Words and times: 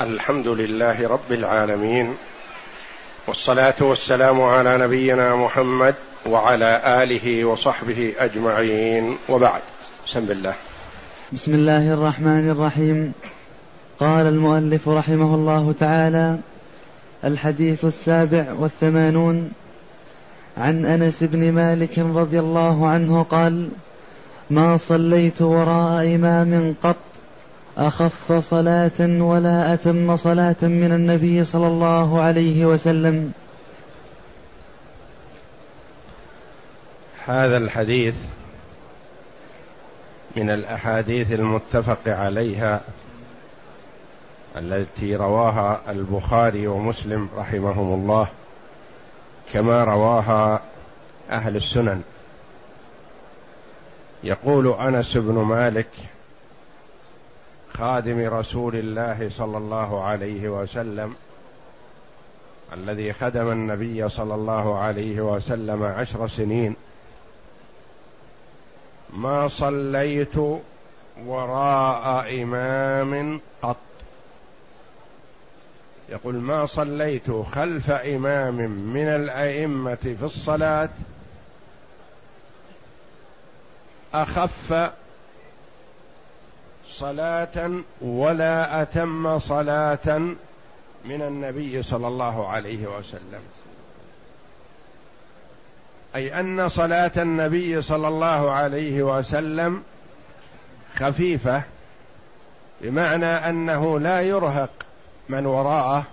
الحمد 0.00 0.48
لله 0.48 1.08
رب 1.08 1.32
العالمين 1.32 2.14
والصلاة 3.26 3.74
والسلام 3.80 4.42
على 4.42 4.78
نبينا 4.78 5.36
محمد 5.36 5.94
وعلى 6.26 7.02
آله 7.02 7.44
وصحبه 7.44 8.12
أجمعين. 8.18 9.16
وبعد 9.28 9.60
بسم 10.06 10.30
الله. 10.30 10.54
بسم 11.32 11.54
الله 11.54 11.94
الرحمن 11.94 12.50
الرحيم. 12.50 13.12
قال 14.00 14.26
المؤلف 14.26 14.88
رحمه 14.88 15.34
الله 15.34 15.74
تعالى 15.80 16.38
الحديث 17.24 17.84
السابع 17.84 18.52
والثمانون. 18.58 19.52
عن 20.58 20.84
أنس 20.84 21.22
بن 21.22 21.52
مالك 21.52 21.98
رضي 21.98 22.40
الله 22.40 22.88
عنه 22.88 23.22
قال 23.22 23.68
ما 24.50 24.76
صليت 24.76 25.42
وراء 25.42 26.14
إمام 26.14 26.74
قط 26.82 26.96
أخف 27.78 28.32
صلاة 28.32 29.00
ولا 29.00 29.74
أتم 29.74 30.16
صلاة 30.16 30.56
من 30.62 30.92
النبي 30.92 31.44
صلى 31.44 31.66
الله 31.66 32.22
عليه 32.22 32.66
وسلم. 32.66 33.32
هذا 37.26 37.56
الحديث 37.56 38.16
من 40.36 40.50
الأحاديث 40.50 41.32
المتفق 41.32 41.98
عليها 42.06 42.80
التي 44.56 45.16
رواها 45.16 45.80
البخاري 45.88 46.66
ومسلم 46.66 47.28
رحمهم 47.36 48.00
الله 48.00 48.26
كما 49.52 49.84
رواها 49.84 50.60
أهل 51.30 51.56
السنن. 51.56 52.02
يقول 54.24 54.68
أنس 54.68 55.16
بن 55.16 55.34
مالك 55.34 55.88
خادم 57.76 58.34
رسول 58.34 58.76
الله 58.76 59.30
صلى 59.30 59.58
الله 59.58 60.04
عليه 60.04 60.48
وسلم 60.48 61.14
الذي 62.72 63.12
خدم 63.12 63.50
النبي 63.50 64.08
صلى 64.08 64.34
الله 64.34 64.78
عليه 64.78 65.20
وسلم 65.20 65.82
عشر 65.82 66.28
سنين. 66.28 66.76
ما 69.10 69.48
صليت 69.48 70.36
وراء 71.26 72.42
إمام 72.42 73.40
قط. 73.62 73.76
يقول 76.08 76.34
ما 76.34 76.66
صليت 76.66 77.30
خلف 77.30 77.90
إمام 77.90 78.54
من 78.70 79.08
الأئمة 79.08 79.94
في 79.94 80.22
الصلاة 80.22 80.90
أخف 84.14 84.90
صلاة 86.94 87.70
ولا 88.00 88.82
أتم 88.82 89.38
صلاة 89.38 90.18
من 91.04 91.22
النبي 91.22 91.82
صلى 91.82 92.08
الله 92.08 92.48
عليه 92.48 92.86
وسلم. 92.86 93.40
أي 96.14 96.40
أن 96.40 96.68
صلاة 96.68 97.12
النبي 97.16 97.82
صلى 97.82 98.08
الله 98.08 98.50
عليه 98.50 99.02
وسلم 99.02 99.82
خفيفة 100.96 101.62
بمعنى 102.80 103.26
أنه 103.26 104.00
لا 104.00 104.20
يرهق 104.20 104.70
من 105.28 105.46
وراءه 105.46 106.04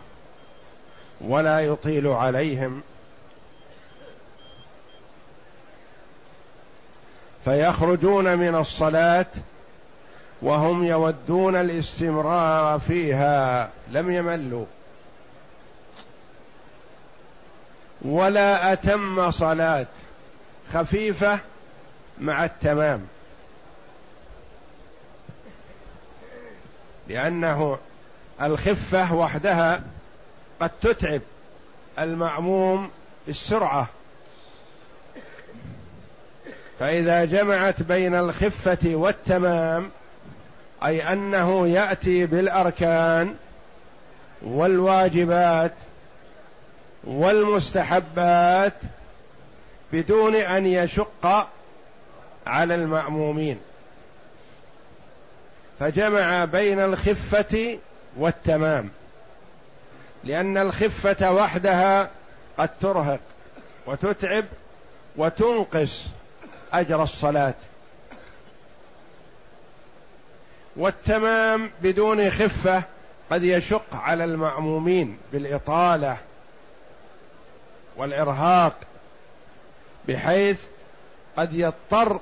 ولا 1.22 1.60
يطيل 1.60 2.08
عليهم. 2.08 2.82
فيخرجون 7.46 8.38
من 8.38 8.56
الصلاة 8.56 9.26
وهم 10.42 10.84
يودون 10.84 11.56
الاستمرار 11.56 12.80
فيها 12.80 13.70
لم 13.92 14.12
يملوا. 14.12 14.66
ولا 18.02 18.74
أتم 18.74 19.32
صلاة 19.32 19.86
خفيفة 20.74 21.40
مع 22.20 22.46
التمام. 22.46 23.08
لأنه 27.08 27.78
الخفة 28.42 29.14
وحدها 29.14 29.82
قد 30.62 30.72
تتعب 30.82 31.22
المأموم 32.00 32.90
بالسرعة. 33.28 33.88
فإذا 36.80 37.26
جمعت 37.26 37.84
بين 37.84 38.16
الخفة 38.16 38.96
والتمام 38.96 39.92
أي 40.86 41.14
أنه 41.14 41.68
يأتي 41.68 42.26
بالأركان 42.26 43.36
والواجبات 44.42 45.74
والمستحبات 47.04 48.74
بدون 49.94 50.36
أن 50.36 50.66
يشق 50.66 51.48
على 52.48 52.76
المأمومين. 52.76 53.60
فجمع 55.80 56.46
بين 56.46 56.80
الخفة 56.80 57.80
والتمام 58.18 58.90
لأن 60.24 60.58
الخفة 60.58 61.32
وحدها 61.32 62.10
قد 62.58 62.70
ترهق 62.82 63.20
وتتعب 63.86 64.46
وتنقص 65.18 66.08
أجر 66.74 67.04
الصلاة. 67.04 67.54
والتمام 70.76 71.72
بدون 71.82 72.30
خفة 72.30 72.84
قد 73.32 73.44
يشق 73.44 73.96
على 73.96 74.24
المأمومين 74.24 75.18
بالإطالة 75.34 76.18
والإرهاق 77.98 78.76
بحيث 80.08 80.62
قد 81.38 81.54
يضطر 81.54 82.20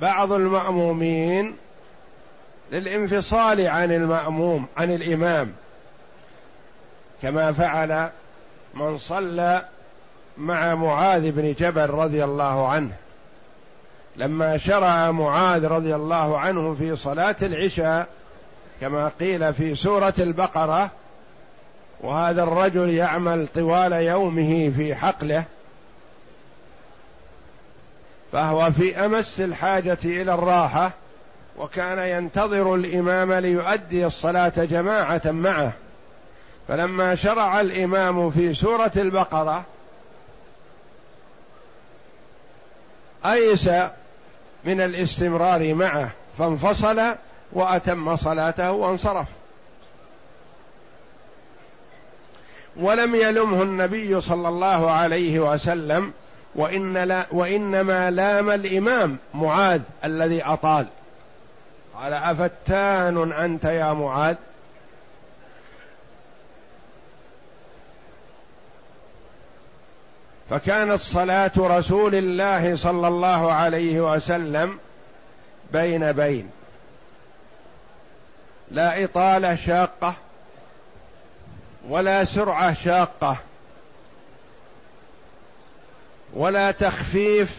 بعض 0.00 0.32
المأمومين 0.32 1.56
للانفصال 2.72 3.66
عن 3.66 3.92
المأموم 3.92 4.66
عن 4.76 4.94
الإمام. 4.94 5.52
كما 7.22 7.52
فعل 7.52 8.10
من 8.74 8.98
صلى 8.98 9.64
مع 10.38 10.74
معاذ 10.74 11.30
بن 11.30 11.52
جبل 11.52 11.90
رضي 11.90 12.24
الله 12.24 12.68
عنه. 12.68 12.96
لما 14.16 14.56
شرع 14.56 15.10
معاذ 15.10 15.64
رضي 15.64 15.94
الله 15.94 16.38
عنه 16.38 16.74
في 16.74 16.96
صلاة 16.96 17.36
العشاء 17.42 18.06
كما 18.80 19.08
قيل 19.20 19.54
في 19.54 19.74
سورة 19.74 20.14
البقرة 20.18 20.90
وهذا 22.00 22.42
الرجل 22.42 22.90
يعمل 22.90 23.48
طوال 23.54 23.92
يومه 23.92 24.72
في 24.76 24.94
حقله 24.94 25.44
فهو 28.32 28.70
في 28.70 29.04
أمس 29.04 29.40
الحاجة 29.40 29.98
إلى 30.04 30.34
الراحة 30.34 30.90
وكان 31.58 31.98
ينتظر 31.98 32.74
الإمام 32.74 33.32
ليؤدي 33.32 34.06
الصلاة 34.06 34.52
جماعة 34.56 35.22
معه. 35.24 35.72
فلما 36.68 37.14
شرع 37.14 37.60
الإمام 37.60 38.30
في 38.30 38.54
سورة 38.54 38.92
البقرة 38.96 39.64
أيس 43.26 43.70
من 44.64 44.80
الاستمرار 44.80 45.74
معه 45.74 46.10
فانفصل 46.38 47.14
وأتم 47.52 48.16
صلاته 48.16 48.72
وانصرف. 48.72 49.26
ولم 52.76 53.14
يلمه 53.14 53.62
النبي 53.62 54.20
صلى 54.20 54.48
الله 54.48 54.90
عليه 54.90 55.40
وسلم 55.40 56.12
وإن 56.54 56.96
لا 56.96 57.26
وإنما 57.32 58.10
لام 58.10 58.50
الإمام 58.50 59.16
معاذ 59.34 59.80
الذي 60.04 60.42
أطال. 60.42 60.86
قال 61.94 62.12
أفتان 62.12 63.32
أنت 63.32 63.64
يا 63.64 63.92
معاذ؟ 63.92 64.34
فكانت 70.50 71.00
صلاه 71.00 71.52
رسول 71.56 72.14
الله 72.14 72.76
صلى 72.76 73.08
الله 73.08 73.52
عليه 73.52 74.14
وسلم 74.14 74.78
بين 75.72 76.12
بين. 76.12 76.50
لا 78.70 79.04
إطالة 79.04 79.54
شاقة 79.54 80.14
ولا 81.88 82.24
سرعة 82.24 82.74
شاقة 82.74 83.36
ولا 86.34 86.70
تخفيف 86.70 87.58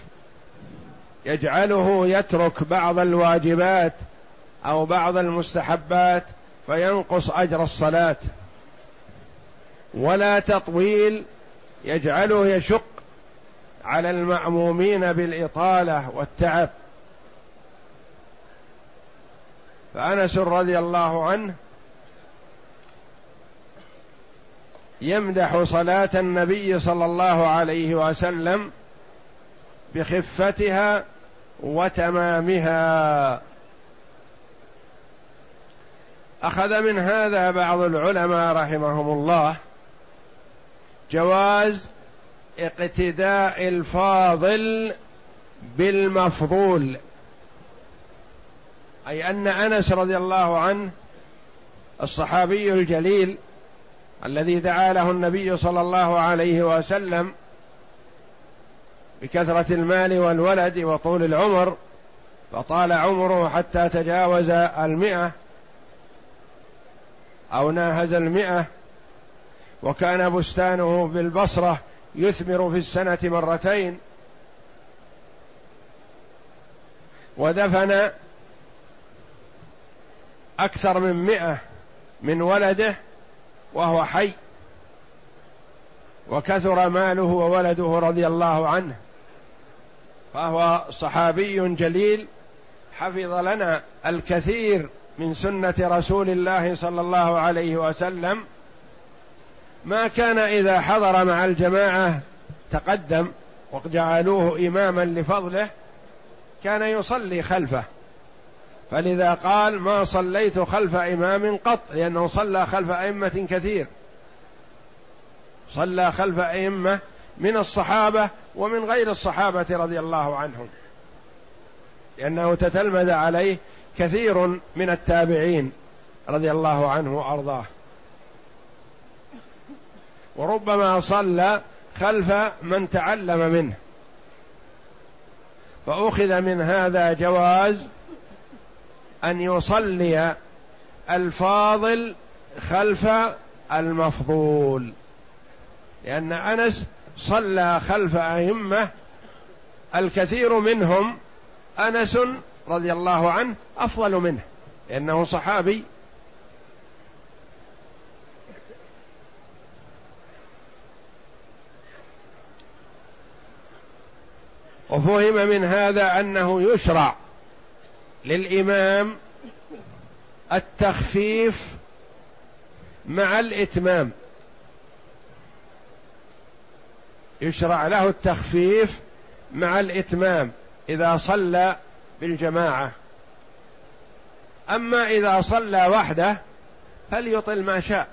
يجعله 1.26 2.08
يترك 2.08 2.64
بعض 2.64 3.00
الواجبات 3.00 3.94
أو 4.66 4.86
بعض 4.86 5.18
المستحبات 5.18 6.24
فينقص 6.66 7.30
أجر 7.30 7.64
الصلاة. 7.64 8.16
ولا 9.94 10.40
تطويل 10.40 11.24
يجعله 11.86 12.48
يشق 12.48 12.84
على 13.86 14.10
المأمومين 14.10 15.14
بالإطالة 15.14 16.10
والتعب. 16.14 16.70
فأنس 19.94 20.38
رضي 20.38 20.80
الله 20.80 21.26
عنه 21.26 21.54
يمدح 25.02 25.64
صلاة 25.64 26.10
النبي 26.16 26.80
صلى 26.80 27.06
الله 27.06 27.48
عليه 27.48 27.96
وسلم 27.96 28.72
بخفتها 29.96 31.04
وتمامها. 31.60 33.42
أخذ 36.44 36.82
من 36.82 37.00
هذا 37.00 37.52
بعض 37.52 37.80
العلماء 37.80 38.56
رحمهم 38.56 39.20
الله 39.20 39.56
جواز 41.12 41.88
اقتداء 42.60 43.68
الفاضل 43.68 44.94
بالمفضول. 45.78 46.98
أي 49.08 49.30
أن 49.30 49.48
أنس 49.48 49.92
رضي 49.92 50.18
الله 50.18 50.58
عنه 50.58 50.92
الصحابي 52.04 52.74
الجليل 52.74 53.38
الذي 54.26 54.60
دعا 54.60 54.94
له 54.94 55.12
النبي 55.12 55.58
صلى 55.58 55.82
الله 55.82 56.20
عليه 56.20 56.78
وسلم 56.78 57.34
بكثرة 59.22 59.74
المال 59.74 60.20
والولد 60.20 60.78
وطول 60.78 61.24
العمر 61.24 61.78
فطال 62.52 62.92
عمره 62.92 63.50
حتى 63.50 63.90
تجاوز 63.90 64.50
المئة 64.50 65.32
أو 67.54 67.72
ناهز 67.72 68.14
المئة 68.14 68.66
وكان 69.86 70.30
بستانه 70.30 71.08
بالبصرة 71.08 71.80
يثمر 72.16 72.70
في 72.72 72.78
السنة 72.78 73.18
مرتين. 73.24 74.00
ودفن 77.38 78.12
أكثر 80.60 81.00
من 81.00 81.14
مئة 81.14 81.58
من 82.22 82.42
ولده 82.42 82.96
وهو 83.74 84.06
حي. 84.06 84.32
وكثر 86.30 86.90
ماله 86.90 87.24
وولده 87.24 88.00
رضي 88.00 88.28
الله 88.28 88.70
عنه. 88.70 88.96
فهو 90.34 90.86
صحابي 90.90 91.76
جليل. 91.76 92.28
حفظ 92.98 93.18
لنا 93.18 93.84
الكثير 94.06 94.90
من 95.18 95.34
سنة 95.34 95.76
رسول 95.80 96.30
الله 96.30 96.76
صلى 96.76 97.02
الله 97.02 97.40
عليه 97.40 97.78
وسلم. 97.78 98.44
ما 99.86 100.08
كان 100.08 100.38
إذا 100.38 100.82
حضر 100.82 101.26
مع 101.26 101.46
الجماعة 101.46 102.22
تقدم 102.72 103.28
وجعلوه 103.72 104.68
إماما 104.68 105.06
لفضله 105.06 105.70
كان 106.64 106.82
يصلي 106.82 107.42
خلفه. 107.42 107.84
فلذا 108.92 109.34
قال 109.34 109.80
ما 109.80 110.04
صليت 110.04 110.60
خلف 110.60 110.96
إمام 110.96 111.58
قط 111.58 111.80
لأنه 111.94 112.28
صلى 112.28 112.66
خلف 112.66 112.92
أئمة 112.92 113.46
كثير. 113.50 113.88
صلى 115.72 116.12
خلف 116.12 116.40
أئمة 116.40 117.00
من 117.38 117.58
الصحابة 117.58 118.30
ومن 118.56 118.86
غير 118.86 119.12
الصحابة 119.12 119.66
رضي 119.70 120.00
الله 120.00 120.38
عنهم. 120.38 120.68
لأنه 122.18 122.56
تتلمذ 122.56 123.10
عليه 123.10 123.58
كثير 123.98 124.48
من 124.76 124.90
التابعين 124.90 125.72
رضي 126.30 126.52
الله 126.52 126.92
عنه 126.92 127.18
وأرضاه. 127.18 127.66
وربما 130.36 131.00
صلى 131.00 131.62
خلف 132.00 132.32
من 132.62 132.90
تعلم 132.90 133.40
منه. 133.40 133.74
فأخذ 135.86 136.42
من 136.42 136.62
هذا 136.62 137.14
جواز 137.14 137.88
أن 139.24 139.42
يصلي 139.42 140.36
الفاضل 141.10 142.16
خلف 142.70 143.08
المفضول. 143.72 144.94
لأن 146.06 146.32
أنس 146.32 146.86
صلى 147.18 147.80
خلف 147.80 148.16
أئمة 148.16 148.90
الكثير 149.96 150.60
منهم 150.60 151.18
أنس 151.80 152.18
رضي 152.68 152.94
الله 152.94 153.32
عنه 153.32 153.56
أفضل 153.78 154.12
منه 154.12 154.40
لأنه 154.90 155.24
صحابي 155.24 155.84
وفهم 164.90 165.48
من 165.48 165.64
هذا 165.64 166.20
أنه 166.20 166.74
يشرع 166.74 167.16
للإمام 168.26 169.16
التخفيف 170.54 171.68
مع 173.06 173.40
الإتمام. 173.40 174.12
يشرع 177.42 177.88
له 177.88 178.08
التخفيف 178.08 179.00
مع 179.54 179.80
الإتمام 179.80 180.52
إذا 180.90 181.18
صلى 181.18 181.76
بالجماعة. 182.22 182.92
أما 184.70 185.08
إذا 185.08 185.42
صلى 185.42 185.88
وحده 185.88 186.42
فليطل 187.12 187.64
ما 187.64 187.80
شاء. 187.80 188.08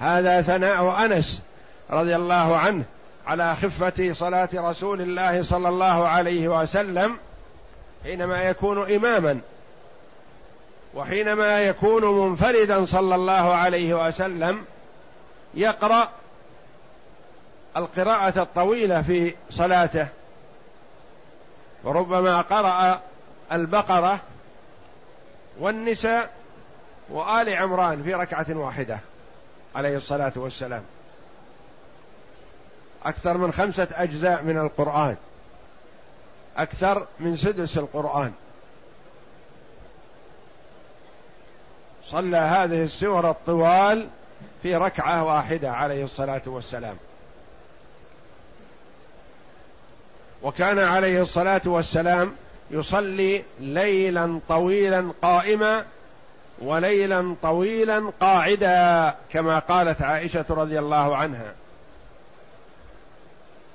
هذا 0.00 0.42
ثناء 0.42 1.04
أنس 1.04 1.42
رضي 1.90 2.16
الله 2.16 2.56
عنه. 2.56 2.84
على 3.26 3.56
خفة 3.56 4.12
صلاة 4.12 4.48
رسول 4.54 5.00
الله 5.00 5.42
صلى 5.42 5.68
الله 5.68 6.08
عليه 6.08 6.48
وسلم 6.48 7.16
حينما 8.04 8.42
يكون 8.42 8.92
إماما 8.92 9.40
وحينما 10.94 11.60
يكون 11.60 12.04
منفردا 12.04 12.84
صلى 12.84 13.14
الله 13.14 13.54
عليه 13.54 14.06
وسلم 14.06 14.64
يقرأ 15.54 16.08
القراءة 17.76 18.42
الطويلة 18.42 19.02
في 19.02 19.34
صلاته 19.50 20.08
وربما 21.84 22.40
قرأ 22.40 23.00
البقرة 23.52 24.20
والنساء 25.60 26.30
وآل 27.10 27.54
عمران 27.56 28.02
في 28.02 28.14
ركعة 28.14 28.46
واحدة 28.50 28.98
عليه 29.74 29.96
الصلاة 29.96 30.32
والسلام. 30.36 30.82
أكثر 33.06 33.36
من 33.38 33.52
خمسة 33.52 33.88
أجزاء 33.92 34.42
من 34.42 34.58
القرآن. 34.58 35.16
أكثر 36.56 37.06
من 37.20 37.36
سدس 37.36 37.78
القرآن. 37.78 38.32
صلى 42.06 42.36
هذه 42.36 42.84
السور 42.84 43.30
الطوال 43.30 44.08
في 44.62 44.76
ركعة 44.76 45.24
واحدة 45.24 45.72
عليه 45.72 46.04
الصلاة 46.04 46.42
والسلام. 46.46 46.96
وكان 50.42 50.78
عليه 50.78 51.22
الصلاة 51.22 51.62
والسلام 51.64 52.36
يصلي 52.70 53.44
ليلا 53.60 54.40
طويلا 54.48 55.10
قائما 55.22 55.84
وليلا 56.58 57.34
طويلا 57.42 58.12
قاعدا 58.20 59.14
كما 59.30 59.58
قالت 59.58 60.02
عائشة 60.02 60.44
رضي 60.50 60.78
الله 60.78 61.16
عنها. 61.16 61.52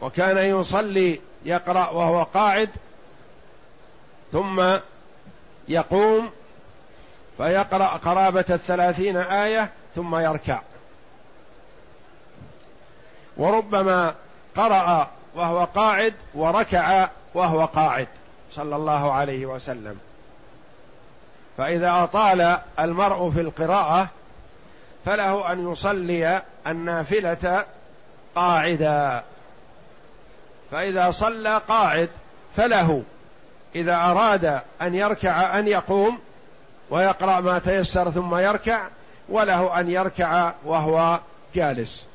وكان 0.01 0.37
يصلي 0.37 1.19
يقرأ 1.45 1.89
وهو 1.89 2.23
قاعد 2.23 2.69
ثم 4.31 4.77
يقوم 5.67 6.29
فيقرأ 7.37 7.87
قرابة 7.87 8.45
الثلاثين 8.49 9.17
آية 9.17 9.69
ثم 9.95 10.15
يركع. 10.15 10.59
وربما 13.37 14.15
قرأ 14.55 15.07
وهو 15.35 15.63
قاعد 15.63 16.13
وركع 16.33 17.07
وهو 17.33 17.65
قاعد 17.65 18.07
صلى 18.55 18.75
الله 18.75 19.11
عليه 19.11 19.45
وسلم. 19.45 19.99
فإذا 21.57 22.03
أطال 22.03 22.57
المرء 22.79 23.31
في 23.31 23.41
القراءة 23.41 24.09
فله 25.05 25.51
أن 25.51 25.71
يصلي 25.71 26.41
النافلة 26.67 27.65
قاعدا. 28.35 29.23
فإذا 30.71 31.11
صلى 31.11 31.61
قاعد 31.67 32.09
فله. 32.55 33.03
إذا 33.75 33.95
أراد 33.95 34.61
أن 34.81 34.95
يركع 34.95 35.59
أن 35.59 35.67
يقوم 35.67 36.19
ويقرأ 36.89 37.39
ما 37.39 37.59
تيسر 37.59 38.11
ثم 38.11 38.35
يركع 38.35 38.87
وله 39.29 39.79
أن 39.79 39.89
يركع 39.89 40.53
وهو 40.65 41.19
جالس. 41.55 42.05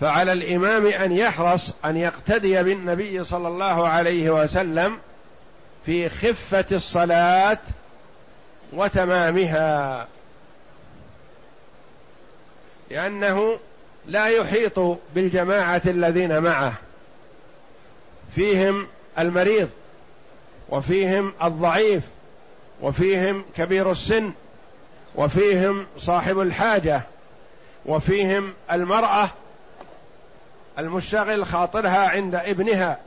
فعلى 0.00 0.32
الإمام 0.32 0.86
أن 0.86 1.12
يحرص 1.12 1.72
أن 1.84 1.96
يقتدي 1.96 2.62
بالنبي 2.62 3.24
صلى 3.24 3.48
الله 3.48 3.88
عليه 3.88 4.30
وسلم 4.30 4.98
في 5.86 6.08
خفة 6.08 6.64
الصلاة 6.72 7.58
وتمامها. 8.72 10.06
لأنه 12.90 13.58
لا 14.06 14.26
يحيط 14.26 14.78
بالجماعة 15.14 15.82
الذين 15.86 16.42
معه. 16.42 16.74
فيهم 18.34 18.86
المريض 19.18 19.70
وفيهم 20.68 21.32
الضعيف 21.42 22.02
وفيهم 22.82 23.44
كبير 23.56 23.90
السن 23.90 24.32
وفيهم 25.14 25.86
صاحب 25.98 26.40
الحاجة 26.40 27.02
وفيهم 27.86 28.52
المرأة 28.72 29.30
المشتغل 30.78 31.46
خاطرها 31.46 32.08
عند 32.08 32.34
ابنها 32.34 32.98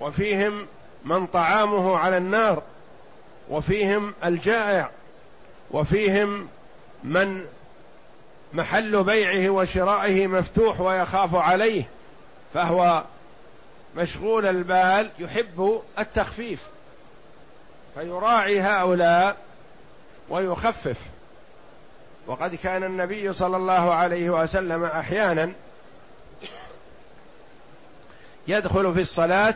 وفيهم 0.00 0.66
من 1.04 1.26
طعامه 1.26 1.96
على 1.96 2.16
النار 2.16 2.62
وفيهم 3.50 4.14
الجائع 4.24 4.90
وفيهم 5.70 6.48
من 7.04 7.44
محل 8.52 9.04
بيعه 9.04 9.50
وشرائه 9.50 10.26
مفتوح 10.26 10.80
ويخاف 10.80 11.34
عليه 11.34 11.84
فهو 12.54 13.04
مشغول 13.96 14.46
البال 14.46 15.10
يحب 15.18 15.82
التخفيف 15.98 16.60
فيراعي 17.94 18.60
هؤلاء 18.60 19.36
ويخفف. 20.28 20.96
وقد 22.26 22.54
كان 22.54 22.84
النبي 22.84 23.32
صلى 23.32 23.56
الله 23.56 23.94
عليه 23.94 24.30
وسلم 24.30 24.84
أحيانا 24.84 25.52
يدخل 28.48 28.94
في 28.94 29.00
الصلاة 29.00 29.54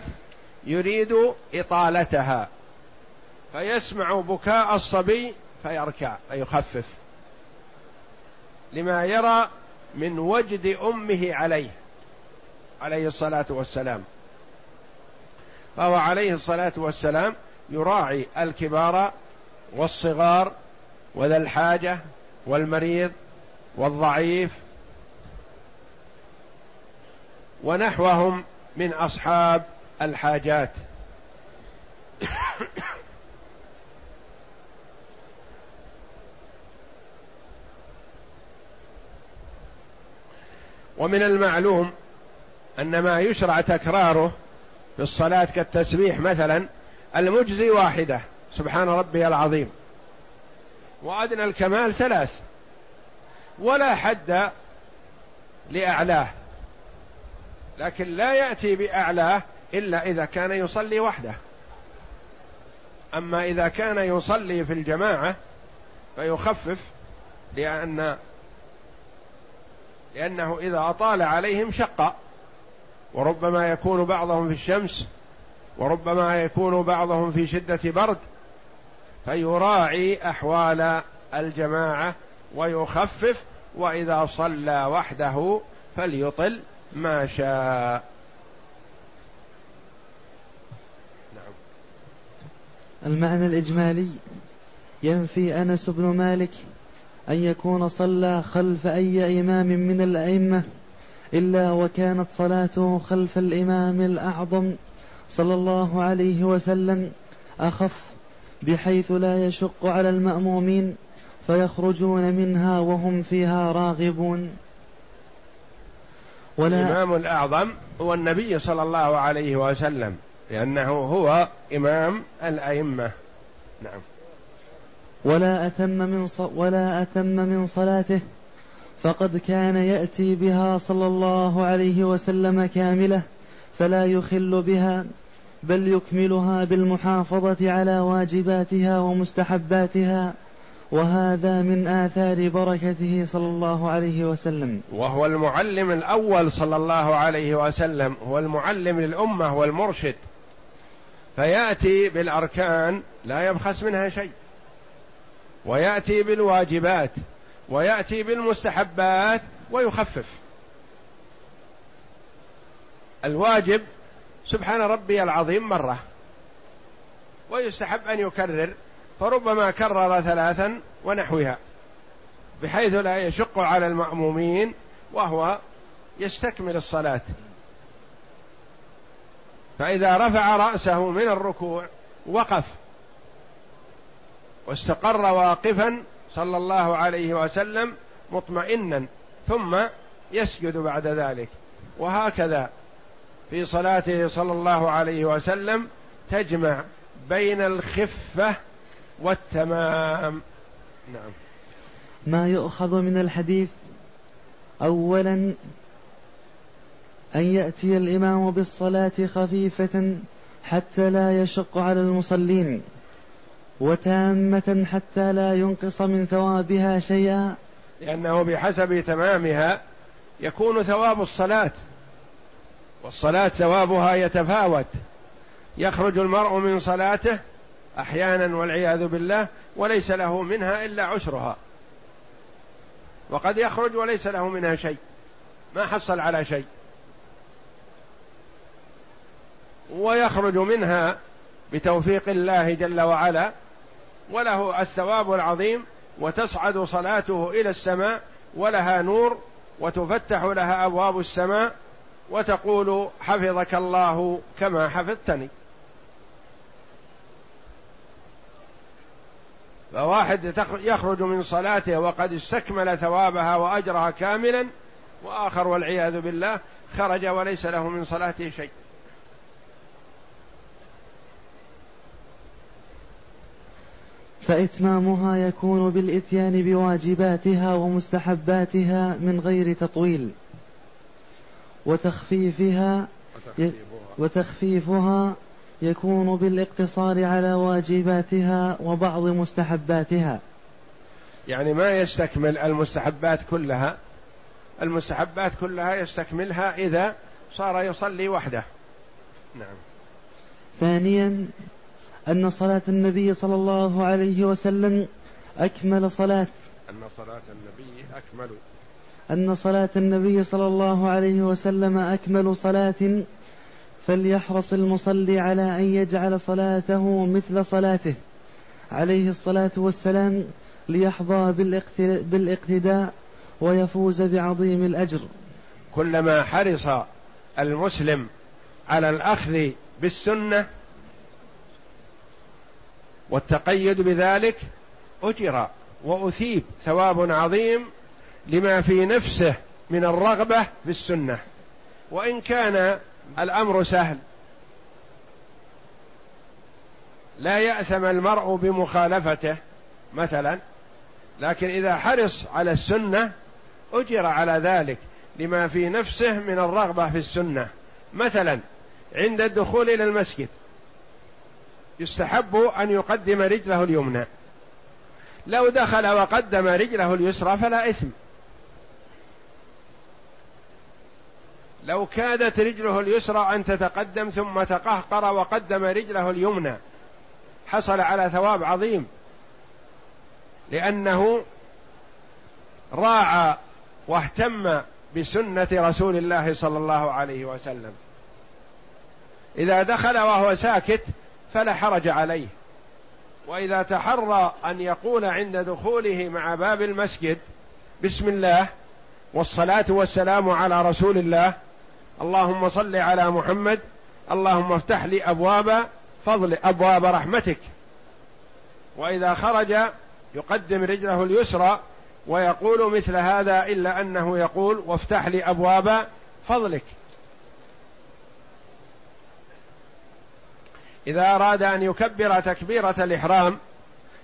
يريد 0.64 1.16
إطالتها 1.54 2.48
فيسمع 3.52 4.14
بكاء 4.20 4.74
الصبي 4.74 5.34
فيركع 5.62 6.16
فيخفف. 6.30 6.84
لما 8.76 9.04
يرى 9.04 9.48
من 9.94 10.18
وجد 10.18 10.76
أمه 10.82 11.34
عليه 11.34 11.70
عليه 12.82 13.08
الصلاة 13.08 13.46
والسلام. 13.48 14.04
فهو 15.76 15.94
عليه 15.94 16.34
الصلاة 16.34 16.72
والسلام 16.76 17.34
يراعي 17.70 18.26
الكبار 18.38 19.12
والصغار 19.72 20.52
وذا 21.14 21.36
الحاجة 21.36 22.00
والمريض 22.46 23.12
والضعيف 23.76 24.52
ونحوهم 27.64 28.44
من 28.76 28.92
أصحاب 28.92 29.62
الحاجات. 30.02 30.70
ومن 40.98 41.22
المعلوم 41.22 41.92
أن 42.78 42.98
ما 42.98 43.20
يشرع 43.20 43.60
تكراره 43.60 44.32
في 44.96 45.02
الصلاة 45.02 45.44
كالتسبيح 45.44 46.20
مثلا 46.20 46.66
المجزي 47.16 47.70
واحدة 47.70 48.20
سبحان 48.52 48.88
ربي 48.88 49.26
العظيم. 49.26 49.70
وأدنى 51.02 51.44
الكمال 51.44 51.94
ثلاث. 51.94 52.40
ولا 53.58 53.94
حد 53.94 54.50
لأعلاه. 55.70 56.28
لكن 57.78 58.08
لا 58.08 58.34
يأتي 58.34 58.76
بأعلاه 58.76 59.42
إلا 59.74 60.06
إذا 60.06 60.24
كان 60.24 60.52
يصلي 60.52 61.00
وحده. 61.00 61.34
أما 63.14 63.44
إذا 63.44 63.68
كان 63.68 63.98
يصلي 63.98 64.64
في 64.64 64.72
الجماعة 64.72 65.36
فيخفف 66.16 66.78
لأن 67.56 68.16
لأنه 70.16 70.58
إذا 70.60 70.90
أطال 70.90 71.22
عليهم 71.22 71.70
شق. 71.70 72.16
وربما 73.14 73.68
يكون 73.70 74.04
بعضهم 74.04 74.48
في 74.48 74.54
الشمس 74.54 75.08
وربما 75.78 76.42
يكون 76.42 76.82
بعضهم 76.82 77.32
في 77.32 77.46
شدة 77.46 77.80
برد. 77.84 78.18
فيراعي 79.24 80.30
أحوال 80.30 81.02
الجماعة 81.34 82.14
ويخفف 82.54 83.44
وإذا 83.74 84.26
صلى 84.26 84.84
وحده 84.84 85.60
فليطل 85.96 86.60
ما 86.92 87.26
شاء. 87.26 88.04
نعم. 91.34 91.52
المعنى 93.06 93.46
الإجمالي 93.46 94.08
ينفي 95.02 95.62
أنس 95.62 95.90
بن 95.90 96.04
مالك 96.04 96.50
أن 97.28 97.34
يكون 97.34 97.88
صلى 97.88 98.42
خلف 98.42 98.86
أي 98.86 99.40
إمام 99.40 99.66
من 99.66 100.00
الأئمة 100.00 100.62
إلا 101.34 101.72
وكانت 101.72 102.26
صلاته 102.30 102.98
خلف 102.98 103.38
الإمام 103.38 104.00
الأعظم 104.00 104.72
صلى 105.28 105.54
الله 105.54 106.02
عليه 106.02 106.44
وسلم 106.44 107.12
أخف 107.60 108.00
بحيث 108.62 109.12
لا 109.12 109.46
يشق 109.46 109.86
على 109.86 110.08
المأمومين 110.08 110.96
فيخرجون 111.46 112.32
منها 112.32 112.80
وهم 112.80 113.22
فيها 113.22 113.72
راغبون. 113.72 114.50
ولا 116.58 116.80
الإمام 116.82 117.14
الأعظم 117.14 117.70
هو 118.00 118.14
النبي 118.14 118.58
صلى 118.58 118.82
الله 118.82 119.16
عليه 119.16 119.56
وسلم 119.56 120.16
لأنه 120.50 120.88
هو 120.90 121.48
إمام 121.76 122.22
الأئمة. 122.42 123.10
نعم. 123.82 124.00
ولا 125.26 125.66
أتم 125.66 125.90
من 125.90 126.28
ولا 126.38 127.02
أتم 127.02 127.26
من 127.26 127.66
صلاته 127.66 128.20
فقد 129.02 129.36
كان 129.36 129.76
يأتي 129.76 130.34
بها 130.34 130.78
صلى 130.78 131.06
الله 131.06 131.64
عليه 131.64 132.04
وسلم 132.04 132.66
كاملة 132.66 133.22
فلا 133.78 134.06
يخل 134.06 134.62
بها 134.62 135.04
بل 135.62 135.88
يكملها 135.88 136.64
بالمحافظة 136.64 137.70
على 137.70 137.98
واجباتها 137.98 139.00
ومستحباتها 139.00 140.34
وهذا 140.90 141.62
من 141.62 141.86
آثار 141.86 142.48
بركته 142.48 143.24
صلى 143.26 143.46
الله 143.46 143.90
عليه 143.90 144.24
وسلم. 144.24 144.80
وهو 144.92 145.26
المعلم 145.26 145.90
الأول 145.90 146.52
صلى 146.52 146.76
الله 146.76 147.14
عليه 147.14 147.66
وسلم 147.66 148.16
هو 148.28 148.38
المعلم 148.38 149.00
للأمة 149.00 149.54
والمرشد 149.54 150.14
فيأتي 151.36 152.08
بالأركان 152.08 153.02
لا 153.24 153.46
يبخس 153.46 153.82
منها 153.82 154.08
شيء. 154.08 154.30
ويأتي 155.66 156.22
بالواجبات 156.22 157.10
ويأتي 157.68 158.22
بالمستحبات 158.22 159.42
ويخفف. 159.70 160.24
الواجب 163.24 163.82
سبحان 164.46 164.80
ربي 164.80 165.22
العظيم 165.22 165.68
مرة 165.68 165.98
ويستحب 167.50 168.08
أن 168.08 168.20
يكرر 168.20 168.74
فربما 169.20 169.70
كرر 169.70 170.20
ثلاثا 170.20 170.80
ونحوها 171.04 171.58
بحيث 172.62 172.94
لا 172.94 173.16
يشق 173.16 173.58
على 173.58 173.86
المأمومين 173.86 174.74
وهو 175.12 175.58
يستكمل 176.20 176.76
الصلاة. 176.76 177.20
فإذا 179.78 180.16
رفع 180.16 180.56
رأسه 180.56 181.10
من 181.10 181.28
الركوع 181.28 181.86
وقف. 182.26 182.64
واستقر 184.66 185.20
واقفا 185.20 186.02
صلى 186.34 186.56
الله 186.56 186.96
عليه 186.96 187.34
وسلم 187.34 187.92
مطمئنا 188.32 189.06
ثم 189.48 189.76
يسجد 190.32 190.76
بعد 190.76 191.06
ذلك. 191.06 191.48
وهكذا 191.98 192.70
في 193.50 193.64
صلاته 193.64 194.28
صلى 194.28 194.52
الله 194.52 194.90
عليه 194.90 195.24
وسلم 195.24 195.88
تجمع 196.30 196.84
بين 197.28 197.60
الخفة 197.60 198.56
والتمام. 199.22 200.42
نعم. 201.12 201.30
ما 202.26 202.48
يؤخذ 202.48 202.94
من 203.00 203.20
الحديث 203.20 203.68
اولا 204.82 205.52
أن 207.34 207.54
يأتي 207.54 207.96
الإمام 207.96 208.50
بالصلاة 208.50 209.26
خفيفة 209.34 210.16
حتى 210.64 211.10
لا 211.10 211.42
يشق 211.42 211.78
على 211.78 212.00
المصلين. 212.00 212.82
وتامة 213.80 214.86
حتى 214.92 215.32
لا 215.32 215.54
ينقص 215.54 216.00
من 216.00 216.26
ثوابها 216.26 216.98
شيئا. 216.98 217.54
لأنه 218.00 218.42
بحسب 218.42 219.00
تمامها 219.00 219.80
يكون 220.40 220.82
ثواب 220.82 221.22
الصلاة 221.22 221.70
والصلاة 223.02 223.48
ثوابها 223.48 224.14
يتفاوت. 224.14 224.86
يخرج 225.78 226.18
المرء 226.18 226.58
من 226.58 226.80
صلاته 226.80 227.38
أحيانا 227.98 228.56
والعياذ 228.56 229.06
بالله 229.06 229.48
وليس 229.76 230.10
له 230.10 230.42
منها 230.42 230.84
إلا 230.84 231.04
عشرها 231.04 231.56
وقد 233.30 233.58
يخرج 233.58 233.96
وليس 233.96 234.26
له 234.26 234.48
منها 234.48 234.76
شيء. 234.76 234.96
ما 235.74 235.86
حصل 235.86 236.20
على 236.20 236.44
شيء. 236.44 236.64
ويخرج 239.92 240.58
منها 240.58 241.18
بتوفيق 241.72 242.28
الله 242.28 242.74
جل 242.74 243.00
وعلا 243.00 243.52
وله 244.30 244.80
الثواب 244.82 245.32
العظيم 245.32 245.84
وتصعد 246.18 246.78
صلاته 246.78 247.50
إلى 247.50 247.70
السماء 247.70 248.22
ولها 248.54 249.02
نور 249.02 249.38
وتفتح 249.80 250.42
لها 250.42 250.86
أبواب 250.86 251.18
السماء 251.18 251.74
وتقول 252.30 253.08
حفظك 253.20 253.74
الله 253.74 254.40
كما 254.60 254.88
حفظتني. 254.88 255.48
فواحد 259.92 260.66
يخرج 260.72 261.22
من 261.22 261.42
صلاته 261.42 261.98
وقد 262.00 262.32
استكمل 262.32 262.98
ثوابها 262.98 263.56
وأجرها 263.56 264.10
كاملا 264.10 264.66
وآخر 265.24 265.68
والعياذ 265.68 266.20
بالله 266.20 266.60
خرج 266.98 267.26
وليس 267.26 267.66
له 267.66 267.88
من 267.88 268.04
صلاته 268.04 268.50
شيء. 268.50 268.70
فإتمامها 274.46 275.36
يكون 275.36 275.90
بالإتيان 275.90 276.62
بواجباتها 276.62 277.74
ومستحباتها 277.74 279.16
من 279.20 279.40
غير 279.44 279.72
تطويل 279.72 280.30
وتخفيفها 281.86 283.08
وتخفيفها. 284.18 285.34
يكون 285.82 286.36
بالاقتصار 286.36 287.24
على 287.24 287.52
واجباتها 287.52 288.78
وبعض 288.80 289.22
مستحباتها. 289.22 290.40
يعني 291.48 291.74
ما 291.74 292.00
يستكمل 292.00 292.58
المستحبات 292.58 293.40
كلها 293.50 293.96
المستحبات 294.82 295.52
كلها 295.60 295.94
يستكملها 295.94 296.76
إذا 296.76 297.14
صار 297.54 297.82
يصلي 297.82 298.28
وحده. 298.28 298.64
نعم. 299.54 299.76
ثانيا 300.80 301.46
أن 302.28 302.50
صلاة 302.50 302.82
النبي 302.88 303.34
صلى 303.34 303.54
الله 303.54 304.04
عليه 304.04 304.44
وسلم 304.44 305.08
أكمل 305.58 306.10
صلاة. 306.10 306.46
أن 306.90 307.00
صلاة 307.16 307.42
النبي 307.48 308.04
أكمل. 308.14 308.50
أن 309.30 309.54
صلاة 309.54 309.88
النبي 309.96 310.44
صلى 310.44 310.66
الله 310.66 311.08
عليه 311.08 311.42
وسلم 311.42 311.98
أكمل 311.98 312.56
صلاة 312.56 313.22
فليحرص 314.06 314.72
المصلي 314.72 315.38
على 315.40 315.62
أن 315.62 315.84
يجعل 315.84 316.40
صلاته 316.40 317.26
مثل 317.26 317.64
صلاته. 317.64 318.14
عليه 318.92 319.30
الصلاة 319.30 319.70
والسلام 319.76 320.44
ليحظى 320.88 321.52
بالإقتداء 322.30 323.12
ويفوز 323.60 324.22
بعظيم 324.22 324.84
الأجر. 324.84 325.20
كلما 325.92 326.42
حرص 326.42 326.86
المسلم 327.58 328.26
على 328.88 329.10
الأخذ 329.10 329.70
بالسنة 330.02 330.66
والتقيد 333.30 334.00
بذلك 334.00 334.56
أجر 335.22 335.68
وأثيب 336.04 336.62
ثواب 336.84 337.30
عظيم 337.30 337.86
لما 338.46 338.80
في 338.80 339.06
نفسه 339.06 339.54
من 339.90 340.04
الرغبة 340.04 340.62
في 340.62 340.90
السنة. 340.90 341.38
وإن 342.10 342.40
كان 342.40 342.98
الأمر 343.38 343.82
سهل 343.82 344.18
لا 347.38 347.58
يأثم 347.58 348.04
المرء 348.04 348.56
بمخالفته 348.56 349.56
مثلا 350.14 350.58
لكن 351.40 351.70
إذا 351.70 351.96
حرص 351.96 352.46
على 352.54 352.70
السنة 352.70 353.32
أجر 353.92 354.26
على 354.26 354.52
ذلك 354.52 354.98
لما 355.38 355.68
في 355.68 355.88
نفسه 355.88 356.32
من 356.32 356.58
الرغبة 356.58 357.10
في 357.10 357.18
السنة. 357.18 357.68
مثلا 358.14 358.60
عند 359.14 359.40
الدخول 359.40 359.90
إلى 359.90 360.04
المسجد 360.04 360.48
يستحب 362.00 362.56
أن 362.56 362.90
يقدم 362.90 363.42
رجله 363.42 363.82
اليمنى. 363.82 364.24
لو 365.46 365.68
دخل 365.68 366.06
وقدم 366.06 366.66
رجله 366.66 367.14
اليسرى 367.14 367.58
فلا 367.58 367.90
إثم. 367.90 368.06
لو 371.84 372.06
كادت 372.06 372.60
رجله 372.60 373.00
اليسرى 373.00 373.54
أن 373.54 373.64
تتقدم 373.64 374.28
ثم 374.28 374.62
تقهقر 374.62 375.34
وقدم 375.34 375.84
رجله 375.84 376.30
اليمنى 376.30 376.74
حصل 377.66 378.00
على 378.00 378.30
ثواب 378.30 378.64
عظيم. 378.64 379.06
لأنه 380.70 381.44
راعى 382.92 383.56
واهتم 384.08 384.80
بسنة 385.16 385.68
رسول 385.72 386.16
الله 386.16 386.54
صلى 386.54 386.78
الله 386.78 387.12
عليه 387.12 387.44
وسلم. 387.44 387.92
إذا 389.58 389.82
دخل 389.82 390.18
وهو 390.18 390.54
ساكت 390.54 391.02
فلا 391.54 391.74
حرج 391.74 392.08
عليه. 392.08 392.46
وإذا 393.46 393.82
تحرى 393.82 394.54
أن 394.64 394.80
يقول 394.80 395.24
عند 395.24 395.56
دخوله 395.56 396.28
مع 396.28 396.54
باب 396.54 396.82
المسجد 396.82 397.38
بسم 398.04 398.28
الله 398.28 398.68
والصلاة 399.34 399.84
والسلام 399.88 400.50
على 400.50 400.82
رسول 400.82 401.18
الله 401.18 401.54
اللهم 402.20 402.68
صل 402.68 402.96
على 402.96 403.30
محمد 403.30 403.80
اللهم 404.30 404.72
افتح 404.72 405.04
لي 405.04 405.22
أبواب 405.22 405.86
فضل 406.26 406.56
أبواب 406.64 407.04
رحمتك. 407.04 407.58
وإذا 408.96 409.34
خرج 409.34 409.76
يقدم 410.34 410.82
رجله 410.82 411.22
اليسرى 411.22 411.80
ويقول 412.26 412.96
مثل 412.96 413.16
هذا 413.16 413.66
إلا 413.66 414.00
أنه 414.00 414.38
يقول 414.38 414.82
وافتح 414.86 415.28
لي 415.28 415.42
أبواب 415.42 416.06
فضلك. 416.48 416.84
إذا 421.06 421.34
أراد 421.34 421.62
أن 421.62 421.82
يكبر 421.82 422.40
تكبيرة 422.40 422.94
الإحرام 422.98 423.58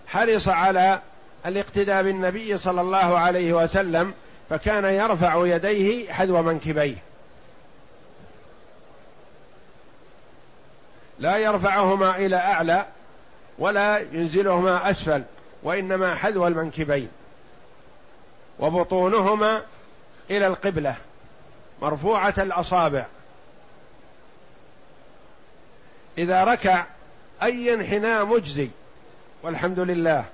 حرص 0.07 0.49
على 0.49 1.01
الاقتداء 1.47 2.03
بالنبي 2.03 2.59
صلى 2.59 2.81
الله 2.81 3.18
عليه 3.18 3.53
وسلم 3.53 4.14
فكان 4.51 4.85
يرفع 4.85 5.47
يديه 5.47 6.12
حذو 6.12 6.42
منكبيه. 6.42 6.97
لا 11.18 11.37
يرفعهما 11.37 12.16
إلى 12.16 12.37
أعلى 12.37 12.87
ولا 13.59 13.99
ينزلهما 13.99 14.90
أسفل 14.90 15.23
وإنما 15.62 16.14
حذو 16.14 16.47
المنكبين 16.47 17.09
وبطونهما 18.59 19.62
إلى 20.31 20.47
القبلة 20.47 20.97
مرفوعة 21.83 22.35
الأصابع. 22.38 23.07
إذا 26.18 26.44
ركع 26.44 26.85
أي 27.42 27.75
انحناء 27.75 28.25
مجزي 28.25 28.68
والحمد 29.42 29.79
لله. 29.79 30.25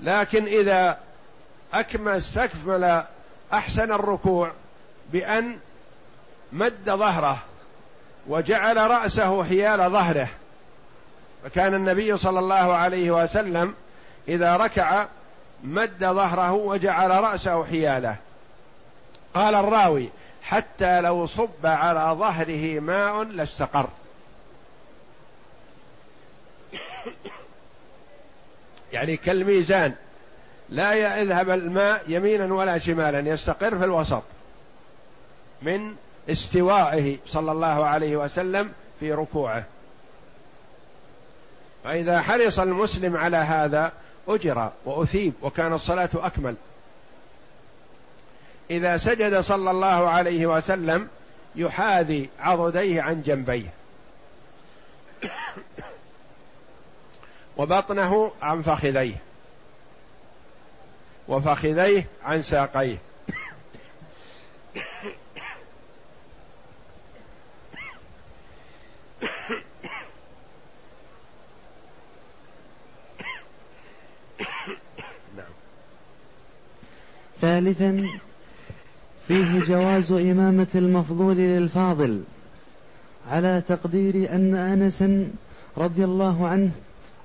لكن 0.00 0.44
إذا 0.44 0.98
أكمل 1.74 2.12
استكمل 2.12 3.04
أحسن 3.52 3.92
الركوع 3.92 4.52
بأن 5.12 5.58
مد 6.52 6.84
ظهره 6.90 7.38
وجعل 8.28 8.76
رأسه 8.76 9.44
حيال 9.44 9.90
ظهره. 9.90 10.28
فكان 11.44 11.74
النبي 11.74 12.16
صلى 12.16 12.38
الله 12.38 12.74
عليه 12.74 13.10
وسلم 13.10 13.74
إذا 14.28 14.56
ركع 14.56 15.06
مد 15.64 15.98
ظهره 16.00 16.52
وجعل 16.52 17.10
رأسه 17.10 17.64
حياله. 17.64 18.16
قال 19.34 19.54
الراوي 19.54 20.08
حتى 20.42 21.00
لو 21.00 21.26
صب 21.26 21.66
على 21.66 22.16
ظهره 22.18 22.80
ماء 22.80 23.22
لاستقر. 23.22 23.88
يعني 28.92 29.16
كالميزان 29.16 29.94
لا 30.68 31.20
يذهب 31.20 31.50
الماء 31.50 32.04
يمينا 32.08 32.54
ولا 32.54 32.78
شمالا 32.78 33.30
يستقر 33.30 33.78
في 33.78 33.84
الوسط 33.84 34.22
من 35.62 35.94
استوائه 36.30 37.18
صلى 37.26 37.52
الله 37.52 37.86
عليه 37.86 38.16
وسلم 38.16 38.72
في 39.00 39.12
ركوعه. 39.12 39.64
فإذا 41.84 42.20
حرص 42.20 42.58
المسلم 42.58 43.16
على 43.16 43.36
هذا 43.36 43.92
أجر 44.28 44.70
وأثيب 44.84 45.32
وكان 45.42 45.72
الصلاة 45.72 46.10
أكمل. 46.14 46.54
إذا 48.70 48.96
سجد 48.96 49.40
صلى 49.40 49.70
الله 49.70 50.08
عليه 50.10 50.46
وسلم 50.46 51.08
يحاذي 51.56 52.28
عضديه 52.40 53.02
عن 53.02 53.22
جنبيه. 53.22 53.72
وبطنه 57.56 58.30
عن 58.42 58.62
فخذيه. 58.62 59.16
وفخذيه 61.28 62.06
عن 62.24 62.42
ساقيه. 62.42 62.98
ثالثا 77.40 78.08
فيه 79.28 79.60
جواز 79.60 80.12
إمامة 80.12 80.66
المفضول 80.74 81.36
للفاضل 81.36 82.22
على 83.30 83.62
تقدير 83.68 84.34
أن 84.34 84.54
أنسا 84.54 85.30
رضي 85.76 86.04
الله 86.04 86.46
عنه 86.48 86.70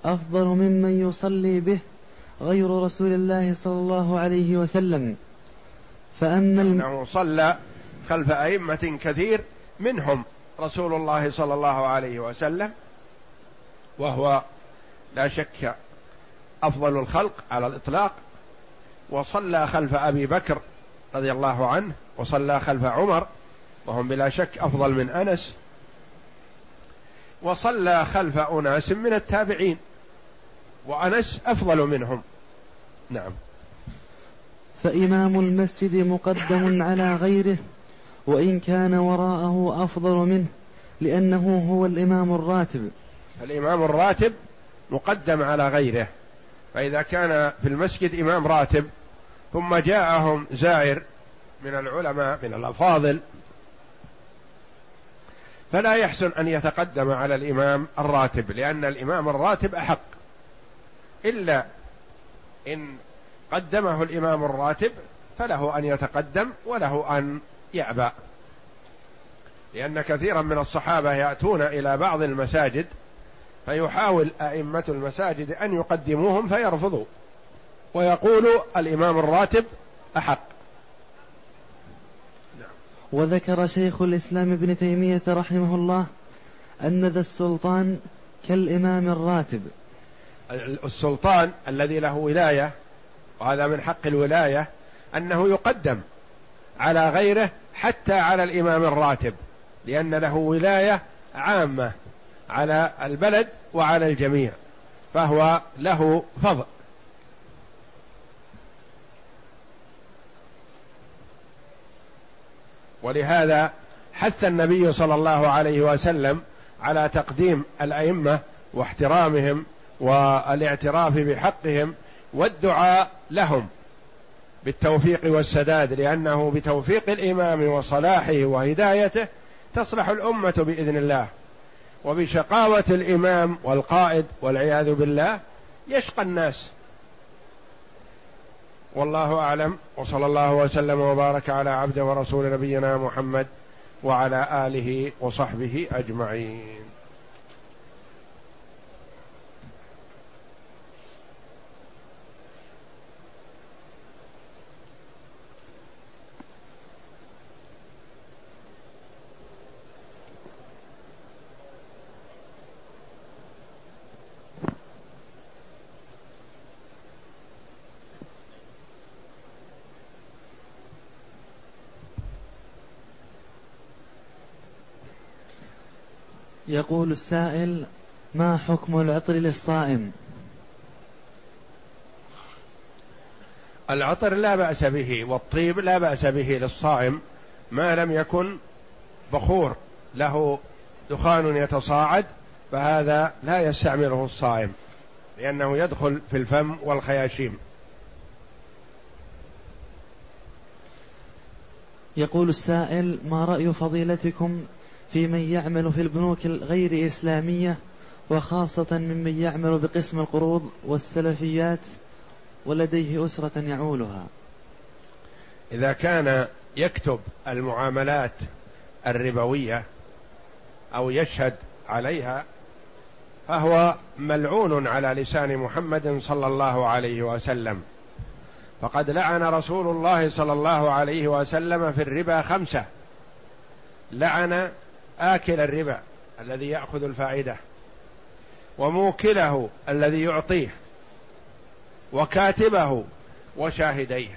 أفضل 0.08 0.46
ممن 0.46 1.10
يصلي 1.10 1.60
به 1.60 1.80
غير 2.42 2.70
رسول 2.70 3.14
الله 3.14 3.54
صلى 3.54 3.74
الله 3.74 4.20
عليه 4.20 4.58
وسلم. 4.58 5.16
فأما 6.20 6.62
أنه 6.62 7.06
صلى 7.06 7.58
خلف 8.10 8.32
أئمة 8.32 8.98
كثير 9.02 9.42
منهم 9.80 10.24
رسول 10.60 10.94
الله 10.94 11.32
صلى 11.32 11.54
الله 11.54 11.88
عليه 11.88 12.20
وسلم 12.20 12.72
وهو 14.00 14.42
لا 15.16 15.28
شك 15.28 15.76
أفضل 16.64 16.98
الخلق 16.98 17.34
على 17.52 17.68
الإطلاق 17.68 18.12
وصلى 19.10 19.68
خلف 19.68 19.96
أبي 19.96 20.26
بكر 20.26 20.62
رضي 21.16 21.32
الله 21.32 21.68
عنه 21.70 21.94
وصلى 22.18 22.60
خلف 22.60 22.84
عمر 22.84 23.28
وهم 23.86 24.08
بلا 24.08 24.30
شك 24.30 24.58
أفضل 24.58 24.92
من 24.92 25.10
أنس 25.10 25.56
وصلى 27.42 28.06
خلف 28.06 28.38
أناس 28.38 28.92
من 28.92 29.14
التابعين. 29.14 29.78
وأنس 30.88 31.42
أفضل 31.46 31.78
منهم. 31.78 32.22
نعم. 33.10 33.32
فإمام 34.84 35.40
المسجد 35.40 35.96
مقدم 35.96 36.84
على 36.84 37.16
غيره 37.16 37.58
وإن 38.28 38.60
كان 38.60 38.94
وراءه 38.94 39.84
أفضل 39.84 40.16
منه 40.16 40.46
لأنه 41.02 41.66
هو 41.70 41.86
الإمام 41.86 42.36
الراتب. 42.36 42.92
الإمام 43.44 43.84
الراتب 43.84 44.34
مقدم 44.92 45.44
على 45.44 45.68
غيره. 45.68 46.08
فإذا 46.74 47.02
كان 47.02 47.52
في 47.62 47.68
المسجد 47.68 48.20
إمام 48.20 48.48
راتب 48.48 48.86
ثم 49.54 49.76
جاءهم 49.76 50.48
زائر 50.52 51.02
من 51.64 51.76
العلماء 51.76 52.40
من 52.44 52.54
الأفاضل 52.54 53.20
فلا 55.72 55.96
يحسن 55.96 56.32
أن 56.40 56.48
يتقدم 56.48 57.12
على 57.12 57.36
الإمام 57.36 57.88
الراتب 58.00 58.52
لأن 58.52 58.86
الإمام 58.86 59.30
الراتب 59.30 59.76
أحق. 59.76 60.17
إلا 61.26 61.66
إن 62.68 62.96
قدمه 63.52 64.04
الإمام 64.04 64.44
الراتب 64.44 64.92
فله 65.38 65.78
أن 65.78 65.86
يتقدم 65.86 66.50
وله 66.66 67.18
أن 67.18 67.40
يأبى. 67.74 68.10
لأن 69.74 70.02
كثيرا 70.02 70.42
من 70.42 70.58
الصحابة 70.58 71.14
يأتون 71.14 71.62
إلى 71.62 71.98
بعض 71.98 72.22
المساجد 72.22 72.86
فيحاول 73.66 74.30
أئمة 74.42 74.84
المساجد 74.90 75.52
أن 75.52 75.74
يقدموهم 75.74 76.48
فيرفضوا. 76.48 77.06
ويقول 77.94 78.48
الإمام 78.78 79.20
الراتب 79.20 79.66
أحق. 80.18 80.42
وذكر 83.12 83.68
شيخ 83.68 84.02
الإسلام 84.02 84.54
ابن 84.54 84.78
تيمية 84.78 85.22
رحمه 85.28 85.76
الله 85.76 86.06
أن 86.82 87.06
ذا 87.06 87.20
السلطان 87.20 88.00
كالإمام 88.48 89.10
الراتب. 89.10 89.62
السلطان 90.52 91.52
الذي 91.68 92.00
له 92.00 92.14
ولاية 92.14 92.72
وهذا 93.40 93.68
من 93.68 93.82
حق 93.82 94.08
الولاية 94.08 94.70
أنه 95.16 95.50
يقدم 95.50 96.00
على 96.80 97.10
غيره 97.10 97.50
حتى 97.74 98.14
على 98.14 98.44
الإمام 98.44 98.84
الراتب 98.84 99.34
لأن 99.86 100.16
له 100.16 100.36
ولاية 100.36 101.02
عامة 101.36 101.92
على 102.50 102.92
البلد 103.02 103.48
وعلى 103.74 104.08
الجميع 104.08 104.52
فهو 105.14 105.62
له 105.80 106.24
فضل. 106.44 106.66
ولهذا 113.04 113.72
حث 114.14 114.44
النبي 114.44 114.94
صلى 114.94 115.16
الله 115.16 115.48
عليه 115.48 115.82
وسلم 115.82 116.42
على 116.82 117.10
تقديم 117.14 117.64
الأئمة 117.82 118.40
واحترامهم 118.74 119.66
والاعتراف 120.00 121.14
بحقهم 121.14 121.94
والدعاء 122.34 123.12
لهم 123.32 123.68
بالتوفيق 124.66 125.22
والسداد 125.26 125.94
لأنه 125.94 126.52
بتوفيق 126.52 127.10
الإمام 127.10 127.64
وصلاحه 127.68 128.44
وهدايته 128.44 129.28
تصلح 129.76 130.10
الأمة 130.10 130.54
بإذن 130.58 130.98
الله. 130.98 131.28
وبشقاوة 132.06 132.84
الإمام 132.90 133.58
والقائد 133.64 134.26
والعياذ 134.42 134.94
بالله 134.94 135.40
يشقى 135.88 136.22
الناس. 136.22 136.68
والله 138.96 139.40
أعلم 139.40 139.78
وصلى 139.98 140.26
الله 140.26 140.54
وسلم 140.54 141.02
وبارك 141.02 141.50
على 141.50 141.70
عبد 141.70 142.00
ورسول 142.00 142.52
نبينا 142.52 142.98
محمد 142.98 143.48
وعلى 144.04 144.48
آله 144.68 145.12
وصحبه 145.20 145.88
أجمعين. 145.92 146.87
يقول 176.78 177.12
السائل 177.12 177.86
ما 178.36 178.58
حكم 178.58 179.02
العطر 179.02 179.34
للصائم؟ 179.34 180.12
العطر 183.90 184.34
لا 184.34 184.56
بأس 184.56 184.84
به 184.84 185.26
والطيب 185.26 185.80
لا 185.80 185.98
بأس 185.98 186.26
به 186.26 186.58
للصائم 186.62 187.22
ما 187.72 187.96
لم 187.96 188.12
يكن 188.12 188.58
بخور 189.34 189.76
له 190.16 190.60
دخان 191.10 191.56
يتصاعد 191.56 192.26
فهذا 192.72 193.34
لا 193.44 193.62
يستعمله 193.62 194.26
الصائم 194.26 194.74
لأنه 195.38 195.78
يدخل 195.78 196.22
في 196.32 196.38
الفم 196.38 196.78
والخياشيم. 196.84 197.58
يقول 202.18 202.50
السائل 202.50 203.20
ما 203.26 203.46
رأي 203.46 203.74
فضيلتكم 203.74 204.66
في 205.14 205.28
من 205.28 205.52
يعمل 205.52 205.94
في 205.94 206.02
البنوك 206.02 206.46
الغير 206.46 207.08
إسلامية 207.08 207.78
وخاصة 208.30 208.88
ممن 208.92 209.42
يعمل 209.42 209.78
بقسم 209.78 210.20
القروض 210.20 210.72
والسلفيات 210.86 211.80
ولديه 212.66 213.26
أسرة 213.26 213.60
يعولها. 213.60 214.24
إذا 215.72 215.94
كان 215.94 216.48
يكتب 216.78 217.20
المعاملات 217.48 218.32
الربوية 219.08 219.84
أو 220.96 221.10
يشهد 221.10 221.56
عليها 221.90 222.46
فهو 223.48 223.96
ملعون 224.18 224.88
على 224.88 225.08
لسان 225.08 225.58
محمد 225.58 226.20
صلى 226.22 226.48
الله 226.48 226.88
عليه 226.88 227.24
وسلم. 227.24 227.82
فقد 228.82 229.10
لعن 229.10 229.44
رسول 229.44 229.88
الله 229.88 230.30
صلى 230.30 230.54
الله 230.54 230.92
عليه 230.92 231.28
وسلم 231.28 231.92
في 231.92 232.02
الربا 232.02 232.42
خمسة. 232.42 232.86
لعن 234.12 234.70
آكل 235.20 235.60
الربا 235.60 236.00
الذي 236.42 236.70
يأخذ 236.70 237.04
الفائدة 237.04 237.56
وموكله 238.78 239.70
الذي 239.90 240.22
يعطيه 240.22 240.70
وكاتبه 242.14 243.04
وشاهديه. 243.58 244.30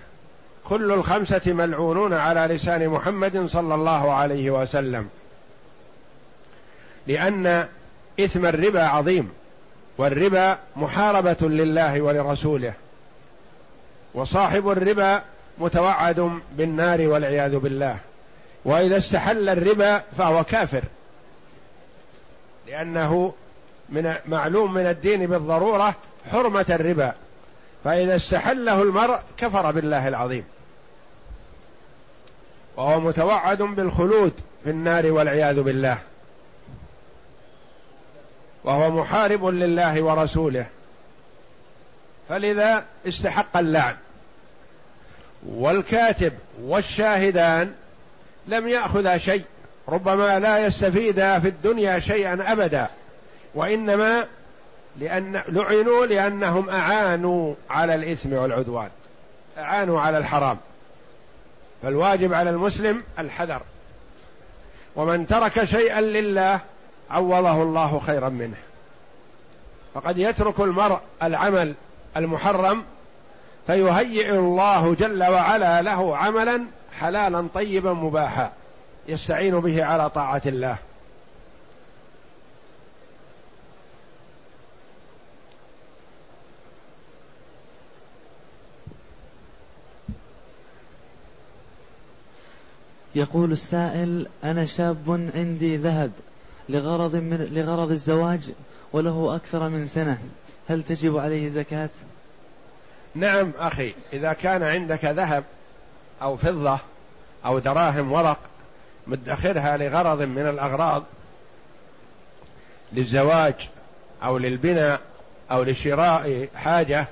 كل 0.65 0.93
الخمسة 0.93 1.53
ملعونون 1.53 2.13
على 2.13 2.55
لسان 2.55 2.89
محمد 2.89 3.47
صلى 3.47 3.75
الله 3.75 4.13
عليه 4.13 4.51
وسلم 4.51 5.09
لأن 7.07 7.69
إثم 8.21 8.47
الربا 8.47 8.83
عظيم 8.83 9.31
والربا 9.99 10.59
محاربة 10.77 11.37
لله 11.43 12.01
ولرسوله 12.01 12.73
وصاحب 14.15 14.71
الربا 14.71 15.23
متوعد 15.59 16.41
بالنار 16.57 17.07
والعياذ 17.07 17.57
بالله. 17.57 17.99
وإذا 18.65 18.97
استحل 18.97 19.49
الربا 19.49 20.03
فهو 20.19 20.45
كافر. 20.45 20.83
لأنه 22.67 23.35
من 23.89 24.15
معلوم 24.27 24.75
من 24.75 24.87
الدين 24.87 25.27
بالضرورة 25.27 25.95
حرمة 26.33 26.67
الربا. 26.71 27.13
فإذا 27.85 28.17
استحله 28.17 28.83
المرء 28.83 29.21
كفر 29.39 29.71
بالله 29.71 30.09
العظيم. 30.09 30.45
وهو 32.77 33.01
متوعد 33.01 33.63
بالخلود 33.63 34.33
في 34.65 34.71
النار 34.71 35.07
والعياذ 35.13 35.63
بالله. 35.63 35.99
وهو 38.65 38.91
محارب 38.91 39.45
لله 39.45 40.03
ورسوله. 40.03 40.67
فلذا 42.29 42.85
استحق 43.09 43.57
اللعن. 43.57 43.97
والكاتب 45.47 46.33
والشاهدان 46.63 47.75
لم 48.51 48.69
ياخذا 48.69 49.19
شيء 49.19 49.45
ربما 49.89 50.39
لا 50.39 50.67
يستفيدا 50.67 51.39
في 51.39 51.49
الدنيا 51.49 51.99
شيئا 51.99 52.53
ابدا 52.53 52.89
وإنما 53.55 54.27
لأن 54.99 55.43
لعنوا 55.49 56.07
لأنهم 56.07 56.71
أعانوا 56.71 57.55
على 57.71 57.95
الإثم 57.95 58.33
والعدوان 58.33 58.89
أعانوا 59.59 60.01
على 60.01 60.19
الحرام. 60.19 60.59
فالواجب 61.83 62.35
على 62.35 62.51
المسلم 62.51 63.03
الحذر. 63.19 63.63
ومن 64.97 65.27
ترك 65.27 65.65
شيئا 65.65 66.01
لله 66.01 66.61
عوضه 67.11 67.63
الله 67.63 67.99
خيرا 67.99 68.29
منه. 68.29 68.57
فقد 69.95 70.19
يترك 70.19 70.61
المرء 70.61 71.01
العمل 71.23 71.75
المحرم 72.17 72.85
فيهيئ 73.67 74.31
الله 74.31 74.95
جل 74.95 75.25
وعلا 75.25 75.83
له 75.83 76.17
عملا 76.17 76.65
حلالا 77.01 77.49
طيبا 77.55 77.93
مباحا 77.93 78.53
يستعين 79.09 79.61
به 79.61 79.85
على 79.85 80.11
طاعة 80.11 80.43
الله 80.47 80.77
يقول 93.15 93.53
السائل 93.53 94.27
أنا 94.45 94.67
شاب 94.67 95.31
عندي 95.35 95.77
ذهب 95.77 96.13
لغرض 96.69 97.17
من 97.17 97.49
لغرض 97.53 97.91
الزواج 97.91 98.51
وله 98.93 99.37
أكثر 99.37 99.69
من 99.69 99.87
سنة 99.87 100.19
هل 100.69 100.83
تجب 100.83 101.17
عليه 101.17 101.49
زكاة؟ 101.49 101.89
نعم 103.15 103.53
أخي 103.59 103.95
إذا 104.13 104.33
كان 104.33 104.63
عندك 104.63 105.05
ذهب 105.05 105.45
أو 106.23 106.37
فضة 106.37 106.79
أو 107.47 107.59
دراهم 107.59 108.13
ورق 108.13 108.39
مدخرها 109.07 109.77
لغرض 109.77 110.23
من 110.23 110.49
الأغراض 110.49 111.05
للزواج 112.93 113.69
أو 114.23 114.39
للبناء 114.39 115.01
أو 115.51 115.63
لشراء 115.63 116.49
حاجة 116.57 117.07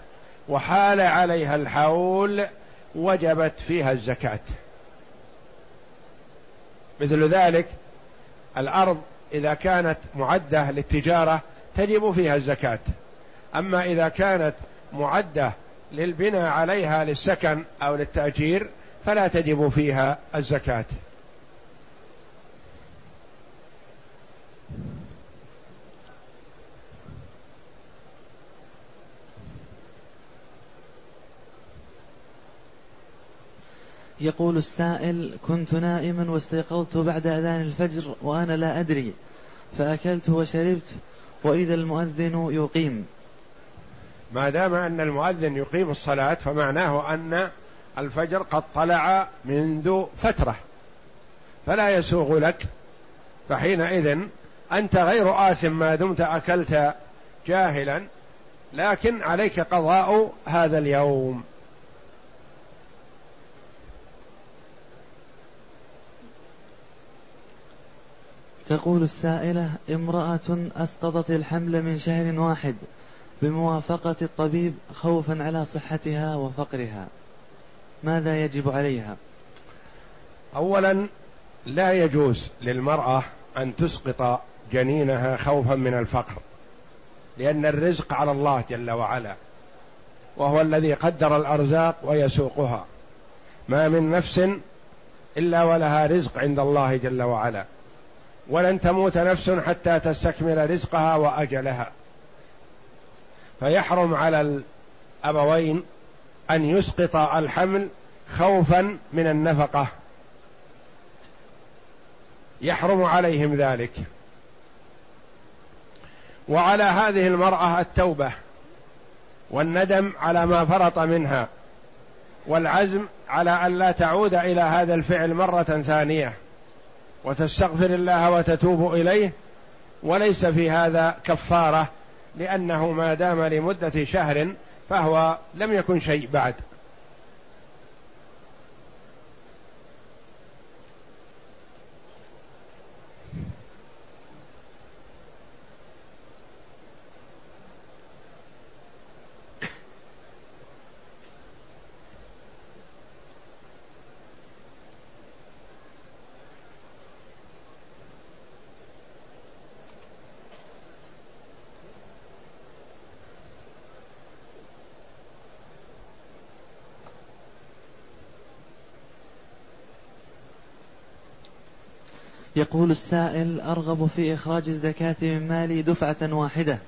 وحال 0.49 1.01
عليها 1.01 1.57
الحول 1.57 2.47
وجبت 2.95 3.53
فيها 3.69 3.93
الزكاة. 3.93 4.41
مثل 7.01 7.29
ذلك 7.29 7.67
الأرض 8.57 9.03
إذا 9.33 9.55
كانت 9.55 9.99
معدة 10.15 10.71
للتجارة 10.71 11.41
تجب 11.77 12.13
فيها 12.13 12.37
الزكاة. 12.37 12.79
أما 13.55 13.85
إذا 13.85 14.09
كانت 14.09 14.55
معدة 14.93 15.53
للبناء 15.93 16.47
عليها 16.47 17.05
للسكن 17.05 17.65
أو 17.83 17.97
للتأجير 17.97 18.71
فلا 19.09 19.29
تجب 19.29 19.69
فيها 19.69 20.19
الزكاة. 20.35 20.85
يقول 34.21 34.57
السائل 34.57 35.37
كنت 35.49 35.75
نائما 35.75 36.31
واستيقظت 36.31 36.97
بعد 36.97 37.27
أذان 37.27 37.61
الفجر 37.61 38.15
وأنا 38.23 38.57
لا 38.57 38.81
أدري 38.81 39.13
فأكلت 39.79 40.29
وشربت 40.29 40.95
وإذا 41.45 41.75
المؤذن 41.75 42.49
يقيم. 42.53 43.07
ما 44.33 44.51
دام 44.51 44.75
أن 44.75 45.01
المؤذن 45.01 45.57
يقيم 45.57 45.91
الصلاة 45.91 46.35
فمعناه 46.35 47.15
أن 47.15 47.51
الفجر 47.99 48.43
قد 48.43 48.63
طلع 48.75 49.29
منذ 49.45 50.05
فترة. 50.23 50.57
فلا 51.67 51.91
يسوغ 51.91 52.39
لك 52.39 52.67
فحينئذ 53.49 54.19
أنت 54.73 54.97
غير 54.97 55.51
آثم 55.51 55.73
ما 55.73 55.95
دمت 55.95 56.21
أكلت 56.21 56.95
جاهلا 57.47 58.03
لكن 58.73 59.23
عليك 59.23 59.61
قضاء 59.61 60.33
هذا 60.45 60.79
اليوم. 60.79 61.45
تقول 68.69 69.03
السائلة 69.03 69.71
امرأة 69.91 70.69
أسقطت 70.77 71.31
الحمل 71.31 71.83
من 71.83 71.99
شهر 71.99 72.41
واحد 72.41 72.75
بموافقة 73.43 74.17
الطبيب 74.23 74.75
خوفا 74.95 75.45
على 75.45 75.65
صحتها 75.65 76.37
وفقرها. 76.37 77.07
ماذا 78.03 78.45
يجب 78.45 78.71
عليها؟ 78.71 79.17
اولا 80.57 81.07
لا 81.67 81.93
يجوز 81.93 82.51
للمرأة 82.63 83.23
أن 83.57 83.77
تسقط 83.77 84.41
جنينها 84.73 85.37
خوفا 85.37 85.75
من 85.75 85.95
الفقر 85.95 86.35
لأن 87.39 87.67
الرزق 87.67 88.15
على 88.15 88.31
الله 88.31 88.65
جل 88.71 88.91
وعلا 88.91 89.35
وهو 90.37 90.61
الذي 90.61 90.95
قدر 90.95 91.37
الأرزاق 91.37 91.97
ويسوقها. 92.03 92.85
ما 93.69 93.89
من 93.89 94.11
نفس 94.11 94.49
إلا 95.37 95.65
ولها 95.65 96.07
رزق 96.07 96.39
عند 96.39 96.59
الله 96.59 96.97
جل 96.97 97.23
وعلا. 97.23 97.65
ولن 98.49 98.81
تموت 98.81 99.19
نفس 99.19 99.51
حتى 99.51 100.01
تستكمل 100.01 100.71
رزقها 100.71 101.17
وأجلها. 101.17 101.91
فيحرم 103.61 104.15
على 104.15 104.63
الأبوين 105.25 105.83
أن 106.51 106.65
يسقط 106.65 107.17
الحمل 107.17 107.89
خوفا 108.39 108.99
من 109.13 109.27
النفقة. 109.27 109.87
يحرم 112.61 113.03
عليهم 113.03 113.55
ذلك. 113.55 113.93
وعلى 116.49 116.83
هذه 116.83 117.27
المرأة 117.27 117.81
التوبة 117.81 118.33
والندم 119.51 120.13
على 120.21 120.47
ما 120.47 120.65
فرط 120.65 120.99
منها 120.99 121.49
والعزم 122.47 123.05
على 123.29 123.51
أن 123.51 123.79
لا 123.79 123.91
تعود 123.93 124.35
إلى 124.35 124.61
هذا 124.61 124.95
الفعل 124.95 125.35
مرة 125.35 125.83
ثانية. 125.87 126.33
وتستغفر 127.25 127.87
الله 127.87 128.31
وتتوب 128.31 128.95
إليه 128.95 129.33
وليس 130.03 130.47
في 130.47 130.71
هذا 130.71 131.17
كفارة 131.25 131.89
لأنه 132.37 132.93
ما 132.93 133.15
دام 133.15 133.45
لمدة 133.45 134.05
شهر 134.05 134.53
فهو 134.89 135.39
لم 135.55 135.73
يكن 135.73 136.01
شيء 136.01 136.29
بعد. 136.33 136.55
يقول 172.59 172.91
السائل 172.91 173.61
أرغب 173.61 174.11
في 174.17 174.35
إخراج 174.35 174.69
الزكاة 174.69 175.17
من 175.23 175.49
مالي 175.49 175.83
دفعة 175.83 176.17
واحدة 176.23 176.79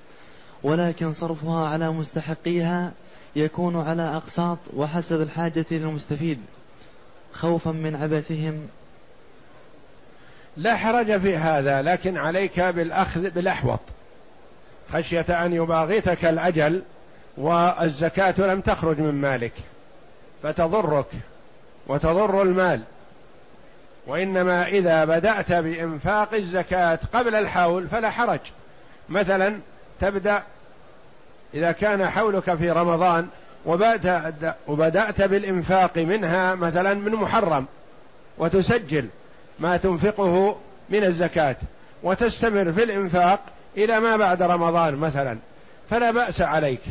ولكن 0.62 1.12
صرفها 1.12 1.68
على 1.68 1.90
مستحقيها 1.90 2.92
يكون 3.36 3.76
على 3.76 4.16
أقساط 4.16 4.58
وحسب 4.76 5.20
الحاجة 5.20 5.66
للمستفيد 5.70 6.38
خوفا 7.32 7.70
من 7.70 7.96
عبثهم. 7.96 8.68
لا 10.56 10.76
حرج 10.76 11.20
في 11.20 11.36
هذا 11.36 11.82
لكن 11.82 12.16
عليك 12.16 12.60
بالأخذ 12.60 13.30
بالأحوط. 13.30 13.80
خشية 14.92 15.44
أن 15.46 15.52
يباغتك 15.52 16.24
الأجل 16.24 16.82
والزكاة 17.36 18.34
لم 18.38 18.60
تخرج 18.60 19.00
من 19.00 19.14
مالك 19.14 19.52
فتضرك 20.42 21.06
وتضر 21.86 22.42
المال. 22.42 22.80
وإنما 24.10 24.66
إذا 24.66 25.04
بدأت 25.04 25.52
بإنفاق 25.52 26.34
الزكاة 26.34 26.98
قبل 27.12 27.34
الحول 27.34 27.88
فلا 27.88 28.10
حرج. 28.10 28.40
مثلا 29.08 29.58
تبدأ 30.00 30.42
إذا 31.54 31.72
كان 31.72 32.06
حولك 32.06 32.54
في 32.54 32.70
رمضان 32.70 33.28
وبدأت 34.68 35.22
بالإنفاق 35.22 35.98
منها 35.98 36.54
مثلا 36.54 36.94
من 36.94 37.12
محرم 37.12 37.66
وتسجل 38.38 39.08
ما 39.58 39.76
تنفقه 39.76 40.56
من 40.88 41.04
الزكاة 41.04 41.56
وتستمر 42.02 42.72
في 42.72 42.82
الإنفاق 42.82 43.40
إلى 43.76 44.00
ما 44.00 44.16
بعد 44.16 44.42
رمضان 44.42 44.94
مثلا 44.94 45.38
فلا 45.90 46.10
بأس 46.10 46.40
عليك. 46.40 46.82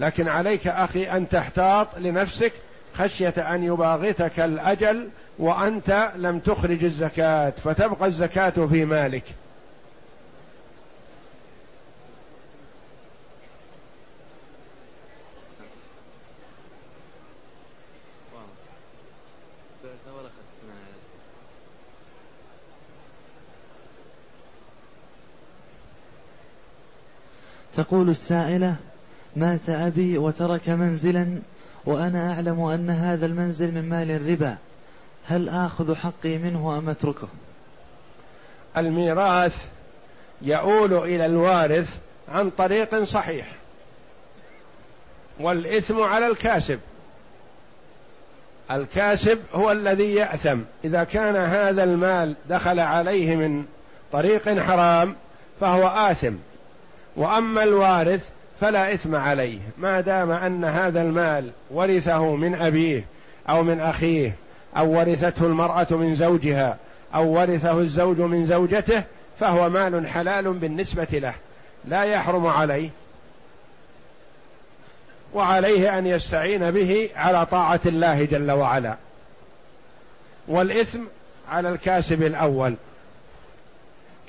لكن 0.00 0.28
عليك 0.28 0.68
أخي 0.68 1.04
أن 1.04 1.28
تحتاط 1.28 1.88
لنفسك 1.98 2.52
خشية 2.94 3.34
أن 3.38 3.64
يباغتك 3.64 4.40
الأجل 4.40 5.08
وأنت 5.38 6.12
لم 6.16 6.38
تخرج 6.38 6.84
الزكاة 6.84 7.50
فتبقى 7.50 8.06
الزكاة 8.06 8.66
في 8.66 8.84
مالك. 8.84 9.24
تقول 27.76 28.08
السائلة 28.08 28.76
مات 29.36 29.68
أبي 29.68 30.18
وترك 30.18 30.68
منزلا 30.68 31.38
وأنا 31.86 32.32
أعلم 32.32 32.60
أن 32.60 32.90
هذا 32.90 33.26
المنزل 33.26 33.74
من 33.74 33.88
مال 33.88 34.10
الربا. 34.10 34.56
هل 35.28 35.48
آخذ 35.48 35.94
حقي 35.94 36.38
منه 36.38 36.78
أم 36.78 36.88
أتركه؟ 36.88 37.28
الميراث 38.76 39.66
يؤول 40.42 40.94
إلى 40.94 41.26
الوارث 41.26 41.98
عن 42.28 42.50
طريق 42.50 43.04
صحيح. 43.04 43.46
والإثم 45.40 46.00
على 46.00 46.26
الكاسب. 46.26 46.80
الكاسب 48.70 49.38
هو 49.54 49.72
الذي 49.72 50.14
يأثم. 50.14 50.58
إذا 50.84 51.04
كان 51.04 51.36
هذا 51.36 51.84
المال 51.84 52.36
دخل 52.48 52.80
عليه 52.80 53.36
من 53.36 53.64
طريق 54.12 54.58
حرام 54.58 55.16
فهو 55.60 55.88
آثم. 55.88 56.34
وأما 57.16 57.62
الوارث 57.62 58.28
فلا 58.60 58.94
إثم 58.94 59.14
عليه. 59.14 59.58
ما 59.78 60.00
دام 60.00 60.30
أن 60.30 60.64
هذا 60.64 61.02
المال 61.02 61.50
ورثه 61.70 62.36
من 62.36 62.54
أبيه 62.54 63.04
أو 63.48 63.62
من 63.62 63.80
أخيه 63.80 64.36
أو 64.76 64.98
ورثته 64.98 65.46
المرأة 65.46 65.86
من 65.90 66.14
زوجها 66.14 66.76
أو 67.14 67.28
ورثه 67.28 67.78
الزوج 67.78 68.20
من 68.20 68.46
زوجته 68.46 69.02
فهو 69.40 69.68
مال 69.68 70.08
حلال 70.08 70.52
بالنسبة 70.52 71.08
له 71.12 71.34
لا 71.84 72.04
يحرم 72.04 72.46
عليه. 72.46 72.90
وعليه 75.34 75.98
أن 75.98 76.06
يستعين 76.06 76.70
به 76.70 77.10
على 77.16 77.46
طاعة 77.46 77.80
الله 77.86 78.24
جل 78.24 78.50
وعلا. 78.50 78.96
والإثم 80.48 81.00
على 81.50 81.68
الكاسب 81.68 82.22
الأول. 82.22 82.74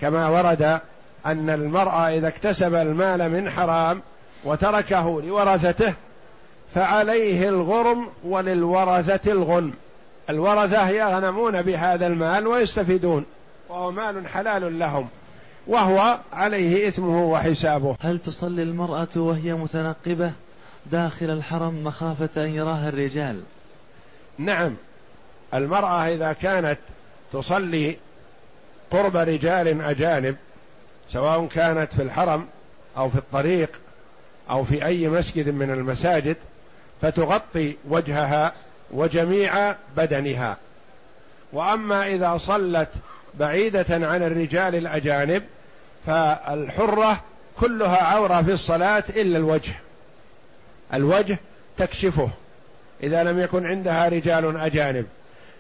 كما 0.02 0.28
ورد 0.28 0.80
أن 1.26 1.50
المرأة 1.50 2.10
إذا 2.10 2.28
اكتسب 2.28 2.76
المال 2.76 3.30
من 3.30 3.50
حرام 3.50 4.02
وتركه 4.44 5.22
لورثته 5.22 5.94
فعليه 6.76 7.50
الغرم 7.50 8.10
وللورثة 8.24 9.32
الغنم. 9.32 9.74
الورثة 10.30 10.90
يغنمون 10.90 11.62
بهذا 11.62 12.08
المال 12.08 12.48
ويستفيدون 12.48 13.26
وهو 13.70 13.92
مال 13.92 14.28
حلال 14.28 14.80
لهم 14.80 15.10
وهو 15.68 16.20
عليه 16.34 16.88
إثمه 16.88 17.24
وحسابه. 17.24 17.96
هل 18.02 18.20
تصلي 18.20 18.64
المرأة 18.64 19.08
وهي 19.16 19.54
متنقبة 19.54 20.32
داخل 20.86 21.30
الحرم 21.30 21.84
مخافة 21.84 22.46
أن 22.46 22.50
يراها 22.50 22.90
الرجال؟ 22.90 23.42
نعم 24.38 24.76
المرأة 25.54 26.08
إذا 26.08 26.34
كانت 26.34 26.80
تصلي 27.34 27.98
قرب 28.92 29.18
رجال 29.18 29.82
أجانب 29.82 30.36
سواء 31.14 31.48
كانت 31.48 31.94
في 31.94 32.02
الحرم 32.02 32.46
أو 32.98 33.10
في 33.10 33.18
الطريق 33.18 33.70
أو 34.50 34.64
في 34.64 34.86
أي 34.86 35.08
مسجد 35.08 35.50
من 35.50 35.72
المساجد 35.72 36.38
فتغطي 37.02 37.76
وجهها 37.88 38.54
وجميع 38.92 39.76
بدنها. 39.98 40.58
وأما 41.54 42.08
إذا 42.08 42.38
صلت 42.38 42.90
بعيدة 43.34 43.86
عن 43.90 44.24
الرجال 44.24 44.76
الأجانب 44.76 45.44
فالحرة 46.06 47.24
كلها 47.60 48.04
عورة 48.04 48.42
في 48.42 48.52
الصلاة 48.52 49.04
إلا 49.10 49.38
الوجه. 49.38 49.74
الوجه 50.94 51.38
تكشفه. 51.78 52.30
إذا 53.04 53.24
لم 53.24 53.40
يكن 53.40 53.66
عندها 53.66 54.10
رجال 54.10 54.58
أجانب. 54.58 55.06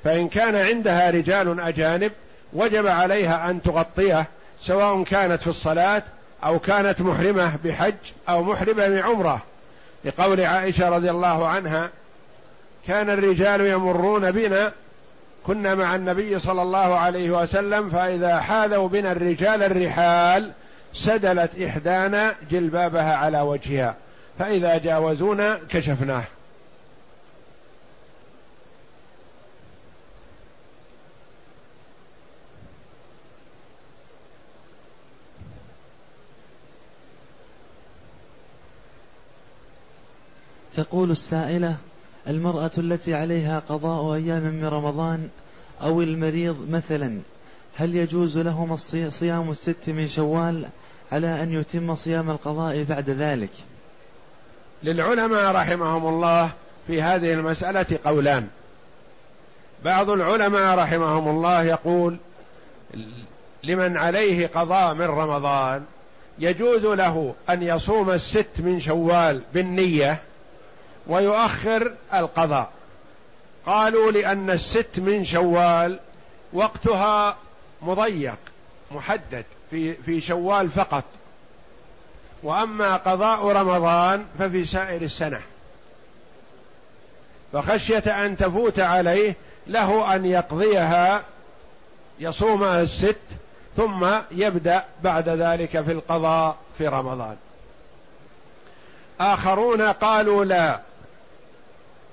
فإن 0.03 0.29
كان 0.29 0.55
عندها 0.55 1.09
رجال 1.09 1.59
أجانب 1.59 2.11
وجب 2.53 2.87
عليها 2.87 3.49
أن 3.49 3.61
تغطيه 3.61 4.25
سواء 4.61 5.03
كانت 5.03 5.41
في 5.41 5.47
الصلاة 5.47 6.03
أو 6.43 6.59
كانت 6.59 7.01
محرمة 7.01 7.57
بحج 7.63 7.93
أو 8.29 8.43
محرمة 8.43 8.87
بعمرة. 8.87 9.41
لقول 10.05 10.41
عائشة 10.41 10.89
رضي 10.89 11.11
الله 11.11 11.47
عنها 11.47 11.89
كان 12.87 13.09
الرجال 13.09 13.61
يمرون 13.61 14.31
بنا 14.31 14.71
كنا 15.43 15.75
مع 15.75 15.95
النبي 15.95 16.39
صلى 16.39 16.61
الله 16.61 16.95
عليه 16.95 17.31
وسلم 17.31 17.89
فإذا 17.89 18.39
حاذوا 18.39 18.87
بنا 18.87 19.11
الرجال 19.11 19.63
الرحال 19.63 20.51
سدلت 20.93 21.61
إحدانا 21.61 22.35
جلبابها 22.51 23.15
على 23.15 23.41
وجهها 23.41 23.95
فإذا 24.39 24.77
جاوزونا 24.77 25.59
كشفناه. 25.69 26.23
تقول 40.75 41.11
السائلة 41.11 41.77
المرأة 42.27 42.71
التي 42.77 43.15
عليها 43.15 43.59
قضاء 43.69 44.13
أيام 44.13 44.43
من 44.43 44.65
رمضان 44.65 45.29
أو 45.81 46.01
المريض 46.01 46.69
مثلا 46.69 47.19
هل 47.77 47.95
يجوز 47.95 48.37
لهما 48.37 48.75
صيام 49.09 49.51
الست 49.51 49.89
من 49.89 50.07
شوال 50.07 50.65
على 51.11 51.43
أن 51.43 51.53
يتم 51.53 51.95
صيام 51.95 52.29
القضاء 52.29 52.83
بعد 52.83 53.09
ذلك؟ 53.09 53.51
للعلماء 54.83 55.51
رحمهم 55.51 56.07
الله 56.07 56.51
في 56.87 57.01
هذه 57.01 57.33
المسألة 57.33 57.99
قولان. 58.05 58.47
بعض 59.85 60.09
العلماء 60.09 60.77
رحمهم 60.77 61.27
الله 61.27 61.63
يقول 61.63 62.17
لمن 63.63 63.97
عليه 63.97 64.47
قضاء 64.47 64.93
من 64.93 65.05
رمضان 65.05 65.83
يجوز 66.39 66.85
له 66.85 67.33
أن 67.49 67.63
يصوم 67.63 68.09
الست 68.09 68.49
من 68.59 68.79
شوال 68.79 69.41
بالنية 69.53 70.21
ويؤخر 71.07 71.93
القضاء. 72.13 72.69
قالوا 73.65 74.11
لأن 74.11 74.49
الست 74.49 74.99
من 74.99 75.25
شوال 75.25 75.99
وقتها 76.53 77.37
مضيق 77.81 78.37
محدد 78.91 79.45
في 79.69 79.93
في 79.93 80.21
شوال 80.21 80.69
فقط. 80.69 81.03
وأما 82.43 82.97
قضاء 82.97 83.47
رمضان 83.47 84.25
ففي 84.39 84.65
سائر 84.65 85.01
السنة. 85.01 85.41
فخشية 87.53 88.25
أن 88.25 88.37
تفوت 88.37 88.79
عليه 88.79 89.35
له 89.67 90.15
أن 90.15 90.25
يقضيها 90.25 91.23
يصومها 92.19 92.81
الست 92.81 93.17
ثم 93.77 94.07
يبدأ 94.31 94.83
بعد 95.03 95.29
ذلك 95.29 95.81
في 95.81 95.91
القضاء 95.91 96.55
في 96.77 96.87
رمضان. 96.87 97.35
آخرون 99.19 99.81
قالوا 99.81 100.45
لا 100.45 100.79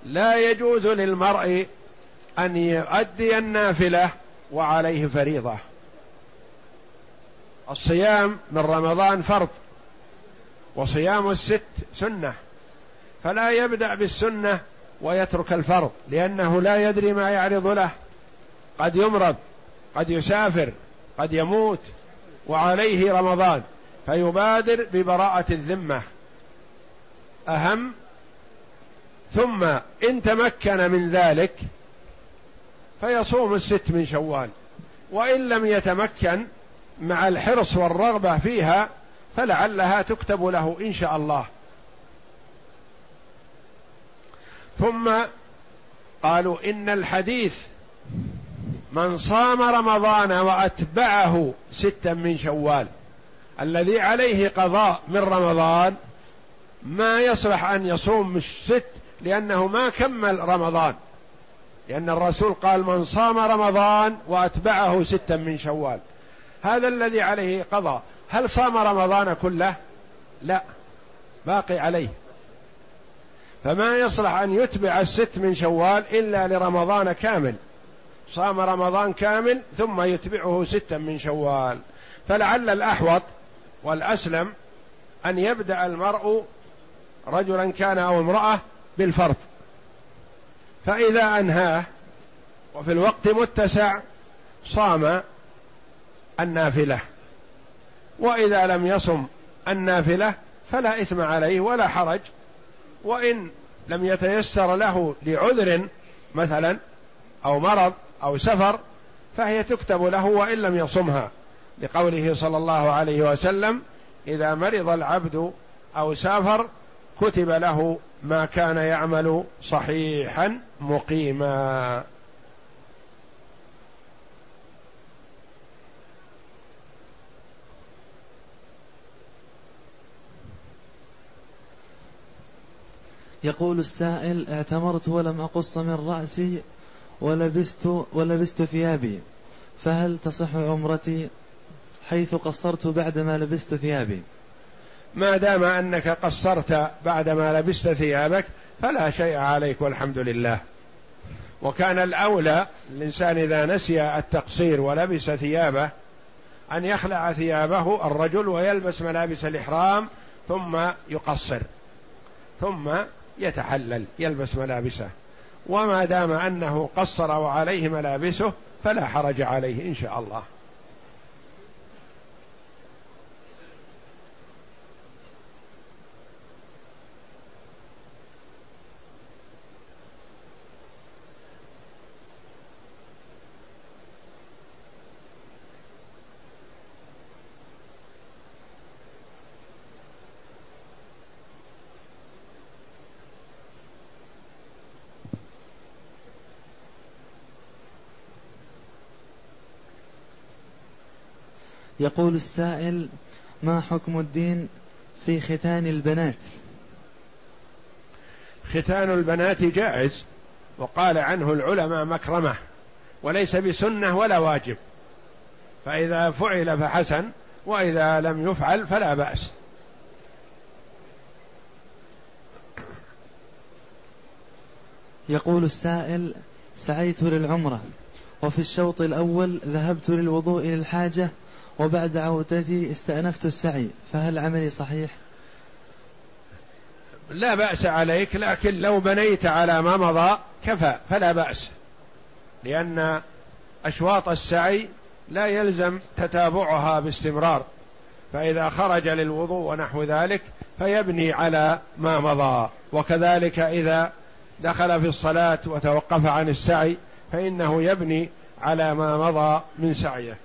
لا 0.04 0.50
يجوز 0.50 0.86
للمرء 0.86 1.66
أن 2.38 2.56
يؤدي 2.56 3.38
النافلة 3.38 4.10
وعليه 4.52 5.06
فريضة. 5.06 5.56
الصيام 7.70 8.38
من 8.52 8.58
رمضان 8.58 9.22
فرض 9.22 9.48
وصيام 10.76 11.30
الست 11.30 11.62
سنة. 11.94 12.34
فلا 13.24 13.50
يبدأ 13.50 13.94
بالسنة 13.94 14.60
ويترك 15.00 15.52
الفرض 15.52 15.90
لأنه 16.08 16.62
لا 16.62 16.88
يدري 16.88 17.12
ما 17.12 17.30
يعرض 17.30 17.66
له. 17.66 17.90
قد 18.78 18.96
يمرض 18.96 19.36
قد 19.94 20.10
يسافر 20.10 20.72
قد 21.18 21.32
يموت 21.32 21.80
وعليه 22.46 23.12
رمضان. 23.12 23.62
فيبادر 24.06 24.86
ببراءة 24.92 25.44
الذمة. 25.50 26.02
أهم 27.48 27.92
ثم 29.36 29.64
إن 30.08 30.22
تمكن 30.22 30.90
من 30.90 31.10
ذلك 31.10 31.52
فيصوم 33.00 33.54
الست 33.54 33.90
من 33.90 34.06
شوال. 34.06 34.48
وإن 35.10 35.48
لم 35.48 35.66
يتمكن 35.66 36.46
مع 37.00 37.28
الحرص 37.28 37.76
والرغبة 37.76 38.38
فيها 38.38 38.88
فلعلها 39.36 40.02
تكتب 40.02 40.44
له 40.44 40.76
إن 40.80 40.92
شاء 40.92 41.16
الله. 41.16 41.46
ثم 44.78 45.12
قالوا 46.22 46.70
إن 46.70 46.88
الحديث 46.88 47.56
من 48.92 49.16
صام 49.18 49.62
رمضان 49.62 50.32
وأتبعه 50.32 51.54
ستا 51.72 52.14
من 52.14 52.38
شوال 52.38 52.86
الذي 53.60 54.00
عليه 54.00 54.48
قضاء 54.48 55.00
من 55.08 55.20
رمضان 55.20 55.94
ما 56.82 57.20
يصلح 57.20 57.64
أن 57.64 57.86
يصوم 57.86 58.36
الست 58.36 58.84
لأنه 59.20 59.66
ما 59.66 59.88
كمل 59.88 60.38
رمضان. 60.48 60.94
لأن 61.88 62.10
الرسول 62.10 62.54
قال 62.54 62.84
من 62.84 63.04
صام 63.04 63.38
رمضان 63.38 64.16
وأتبعه 64.28 65.02
ستا 65.02 65.36
من 65.36 65.58
شوال. 65.58 65.98
هذا 66.62 66.88
الذي 66.88 67.22
عليه 67.22 67.66
قضاء 67.72 68.02
هل 68.28 68.50
صام 68.50 68.76
رمضان 68.76 69.32
كله؟ 69.42 69.76
لا. 70.42 70.62
باقي 71.46 71.78
عليه. 71.78 72.08
فما 73.64 73.96
يصلح 73.96 74.34
أن 74.34 74.54
يتبع 74.54 75.00
الست 75.00 75.30
من 75.36 75.54
شوال 75.54 76.04
إلا 76.12 76.46
لرمضان 76.46 77.12
كامل. 77.12 77.54
صام 78.32 78.60
رمضان 78.60 79.12
كامل 79.12 79.62
ثم 79.76 80.00
يتبعه 80.00 80.64
ستا 80.64 80.98
من 80.98 81.18
شوال. 81.18 81.78
فلعل 82.28 82.70
الأحوط 82.70 83.22
والأسلم 83.82 84.52
أن 85.26 85.38
يبدأ 85.38 85.86
المرء 85.86 86.44
رجلا 87.26 87.72
كان 87.72 87.98
أو 87.98 88.20
امرأة 88.20 88.60
بالفرض. 88.98 89.36
فإذا 90.86 91.40
أنهاه 91.40 91.84
وفي 92.74 92.92
الوقت 92.92 93.28
متسع 93.28 93.98
صام 94.64 95.22
النافلة. 96.40 97.00
وإذا 98.18 98.66
لم 98.66 98.86
يصم 98.86 99.26
النافلة 99.68 100.34
فلا 100.72 101.02
إثم 101.02 101.20
عليه 101.20 101.60
ولا 101.60 101.88
حرج. 101.88 102.20
وإن 103.04 103.50
لم 103.88 104.04
يتيسر 104.04 104.76
له 104.76 105.14
لعذر 105.22 105.88
مثلا 106.34 106.76
أو 107.44 107.60
مرض 107.60 107.92
أو 108.22 108.38
سفر 108.38 108.80
فهي 109.36 109.62
تكتب 109.62 110.04
له 110.04 110.24
وإن 110.24 110.62
لم 110.62 110.76
يصمها. 110.76 111.30
لقوله 111.78 112.34
صلى 112.34 112.56
الله 112.56 112.90
عليه 112.90 113.32
وسلم 113.32 113.82
إذا 114.26 114.54
مرض 114.54 114.88
العبد 114.88 115.52
أو 115.96 116.14
سافر 116.14 116.68
كتب 117.20 117.48
له 117.48 117.98
ما 118.22 118.44
كان 118.46 118.76
يعمل 118.76 119.44
صحيحا 119.62 120.60
مقيما. 120.80 122.04
يقول 133.44 133.78
السائل 133.78 134.48
اعتمرت 134.50 135.08
ولم 135.08 135.40
أقص 135.40 135.78
من 135.78 135.94
رأسي 136.08 136.62
ولبست 137.20 137.88
ولبست 138.12 138.62
ثيابي 138.62 139.20
فهل 139.84 140.18
تصح 140.24 140.56
عمرتي 140.56 141.28
حيث 142.08 142.34
قصرت 142.34 142.86
بعدما 142.86 143.38
لبست 143.38 143.74
ثيابي؟ 143.74 144.22
ما 145.16 145.36
دام 145.36 145.64
أنك 145.64 146.08
قصرت 146.08 146.90
بعدما 147.04 147.60
لبست 147.60 147.88
ثيابك 147.88 148.44
فلا 148.82 149.10
شيء 149.10 149.36
عليك 149.36 149.82
والحمد 149.82 150.18
لله. 150.18 150.58
وكان 151.62 151.98
الأولى 151.98 152.66
الإنسان 152.90 153.38
إذا 153.38 153.66
نسي 153.66 154.02
التقصير 154.18 154.80
ولبس 154.80 155.30
ثيابه 155.30 155.90
أن 156.72 156.84
يخلع 156.84 157.32
ثيابه 157.32 158.06
الرجل 158.06 158.48
ويلبس 158.48 159.02
ملابس 159.02 159.44
الإحرام 159.44 160.08
ثم 160.48 160.78
يقصر 161.08 161.60
ثم 162.60 162.90
يتحلل 163.38 164.04
يلبس 164.18 164.56
ملابسه. 164.56 165.08
وما 165.66 166.04
دام 166.04 166.32
أنه 166.32 166.90
قصر 166.96 167.30
وعليه 167.30 167.88
ملابسه 167.88 168.52
فلا 168.84 169.06
حرج 169.06 169.42
عليه 169.42 169.88
إن 169.88 169.94
شاء 169.94 170.18
الله. 170.18 170.42
يقول 202.06 202.34
السائل 202.34 203.08
ما 203.62 203.80
حكم 203.80 204.18
الدين 204.18 204.68
في 205.26 205.40
ختان 205.40 205.86
البنات؟ 205.86 206.34
ختان 208.68 209.10
البنات 209.10 209.62
جائز 209.62 210.24
وقال 210.78 211.18
عنه 211.18 211.52
العلماء 211.52 212.04
مكرمة 212.04 212.56
وليس 213.22 213.56
بسنة 213.56 214.16
ولا 214.16 214.38
واجب 214.38 214.76
فإذا 215.84 216.30
فعل 216.30 216.78
فحسن 216.78 217.30
وإذا 217.66 218.20
لم 218.20 218.50
يفعل 218.50 218.86
فلا 218.86 219.14
بأس. 219.14 219.50
يقول 225.28 225.64
السائل 225.64 226.34
سعيت 226.76 227.22
للعمرة 227.22 227.80
وفي 228.42 228.58
الشوط 228.58 229.00
الأول 229.00 229.60
ذهبت 229.66 230.10
للوضوء 230.10 230.62
للحاجة 230.62 231.30
وبعد 231.78 232.16
عودتي 232.16 232.92
استأنفت 232.92 233.46
السعي 233.46 233.88
فهل 234.12 234.38
عملي 234.38 234.70
صحيح؟ 234.70 235.10
لا 237.30 237.54
بأس 237.54 237.86
عليك 237.86 238.36
لكن 238.36 238.80
لو 238.80 239.00
بنيت 239.00 239.46
على 239.46 239.82
ما 239.82 239.96
مضى 239.96 240.38
كفى 240.64 240.96
فلا 241.10 241.32
بأس. 241.32 241.68
لأن 242.64 243.20
أشواط 243.84 244.28
السعي 244.28 244.88
لا 245.28 245.46
يلزم 245.46 245.98
تتابعها 246.16 247.00
باستمرار 247.00 247.64
فإذا 248.32 248.68
خرج 248.68 249.08
للوضوء 249.08 249.72
ونحو 249.72 250.02
ذلك 250.02 250.42
فيبني 250.78 251.32
على 251.32 251.78
ما 251.98 252.20
مضى. 252.20 252.70
وكذلك 252.92 253.58
إذا 253.58 254.12
دخل 254.60 255.00
في 255.00 255.08
الصلاة 255.08 255.58
وتوقف 255.66 256.26
عن 256.26 256.48
السعي 256.48 256.96
فإنه 257.32 257.82
يبني 257.82 258.28
على 258.62 258.94
ما 258.94 259.16
مضى 259.16 259.62
من 259.78 259.94
سعيه. 259.94 260.36